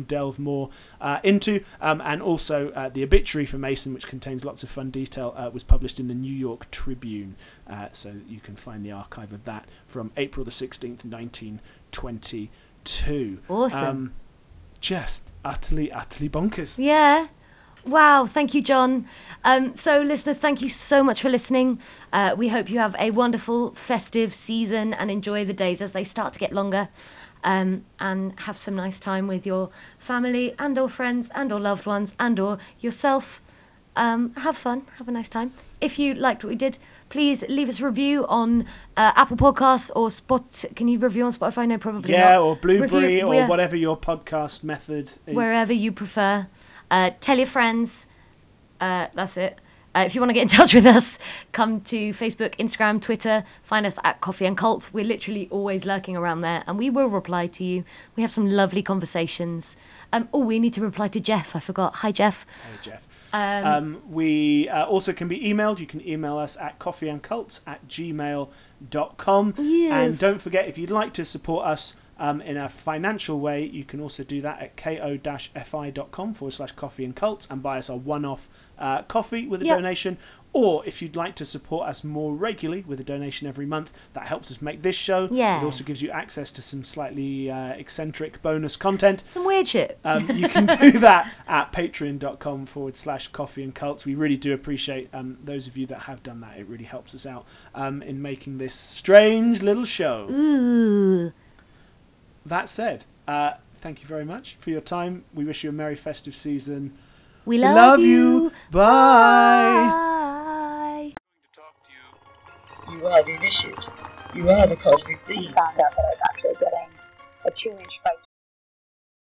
[0.07, 0.71] delve more
[1.01, 1.65] uh, into.
[1.81, 5.51] Um, and also, uh, The Obituary for Mason, which contains lots of fun detail, uh,
[5.53, 7.37] was published in the New York Tribune.
[7.69, 13.39] Uh, so you can find the archive of that from April the 16th, 1922.
[13.49, 13.85] Awesome.
[13.85, 14.13] Um,
[14.81, 16.75] just utterly, utterly bonkers.
[16.77, 17.29] Yeah.
[17.85, 19.09] Wow, thank you, John.
[19.43, 21.81] Um, so, listeners, thank you so much for listening.
[22.13, 26.05] Uh, we hope you have a wonderful festive season and enjoy the days as they
[26.05, 26.89] start to get longer.
[27.45, 31.87] Um, and have some nice time with your family and or friends and or loved
[31.87, 33.41] ones and or yourself.
[33.97, 35.53] Um, have fun, have a nice time.
[35.81, 36.79] If you liked what we did,
[37.09, 38.63] please leave us a review on
[38.97, 40.65] uh, Apple Podcasts or Spot.
[40.77, 41.67] Can you review on Spotify?
[41.67, 42.43] No, probably Yeah, not.
[42.43, 45.35] or Blueberry, Review- or yeah whatever your podcast method is.
[45.35, 46.47] wherever you prefer.
[46.93, 48.07] Uh, tell your friends.
[48.81, 49.61] Uh, that's it.
[49.95, 51.19] Uh, if you want to get in touch with us,
[51.53, 53.45] come to Facebook, Instagram, Twitter.
[53.63, 54.91] Find us at Coffee and Cult.
[54.93, 57.85] We're literally always lurking around there, and we will reply to you.
[58.17, 59.77] We have some lovely conversations.
[60.13, 61.55] Um, oh, we need to reply to Jeff.
[61.55, 61.97] I forgot.
[61.97, 62.47] Hi, Jeff.
[62.71, 63.09] Hey, Jeff.
[63.35, 65.79] Um, Um, we uh, also can be emailed.
[65.79, 69.55] You can email us at coffeeandcults at gmail.com.
[69.59, 69.93] Yes.
[69.93, 73.85] And don't forget, if you'd like to support us um, in a financial way, you
[73.85, 77.97] can also do that at ko-fi.com forward slash coffee and cults and buy us a
[77.97, 79.77] one-off uh, coffee with a Yep.
[79.79, 80.19] donation.
[80.55, 84.27] Or if you'd like to support us more regularly with a donation every month, that
[84.27, 85.29] helps us make this show.
[85.33, 85.61] Yeah.
[85.61, 89.25] It also gives you access to some slightly uh, eccentric bonus content.
[89.27, 89.99] some weird shit.
[90.05, 94.05] Um, you can do that at patreon.com forward slash coffee and cults.
[94.05, 96.59] We really do appreciate um, those of you that have done that.
[96.59, 100.29] It really helps us out um, in making this strange little show.
[100.31, 101.33] Ooh.
[102.47, 105.25] That said, uh, thank you very much for your time.
[105.35, 106.93] We wish you a merry festive season.
[107.45, 108.53] We We love, love you.
[108.71, 108.83] Bye.
[109.89, 111.13] Bye.
[111.15, 112.99] to talk to you.
[112.99, 113.79] You are the initiate.
[114.35, 115.53] You are the cosmic He being.
[115.53, 116.89] found out that I was actually getting
[117.45, 118.11] a two inch by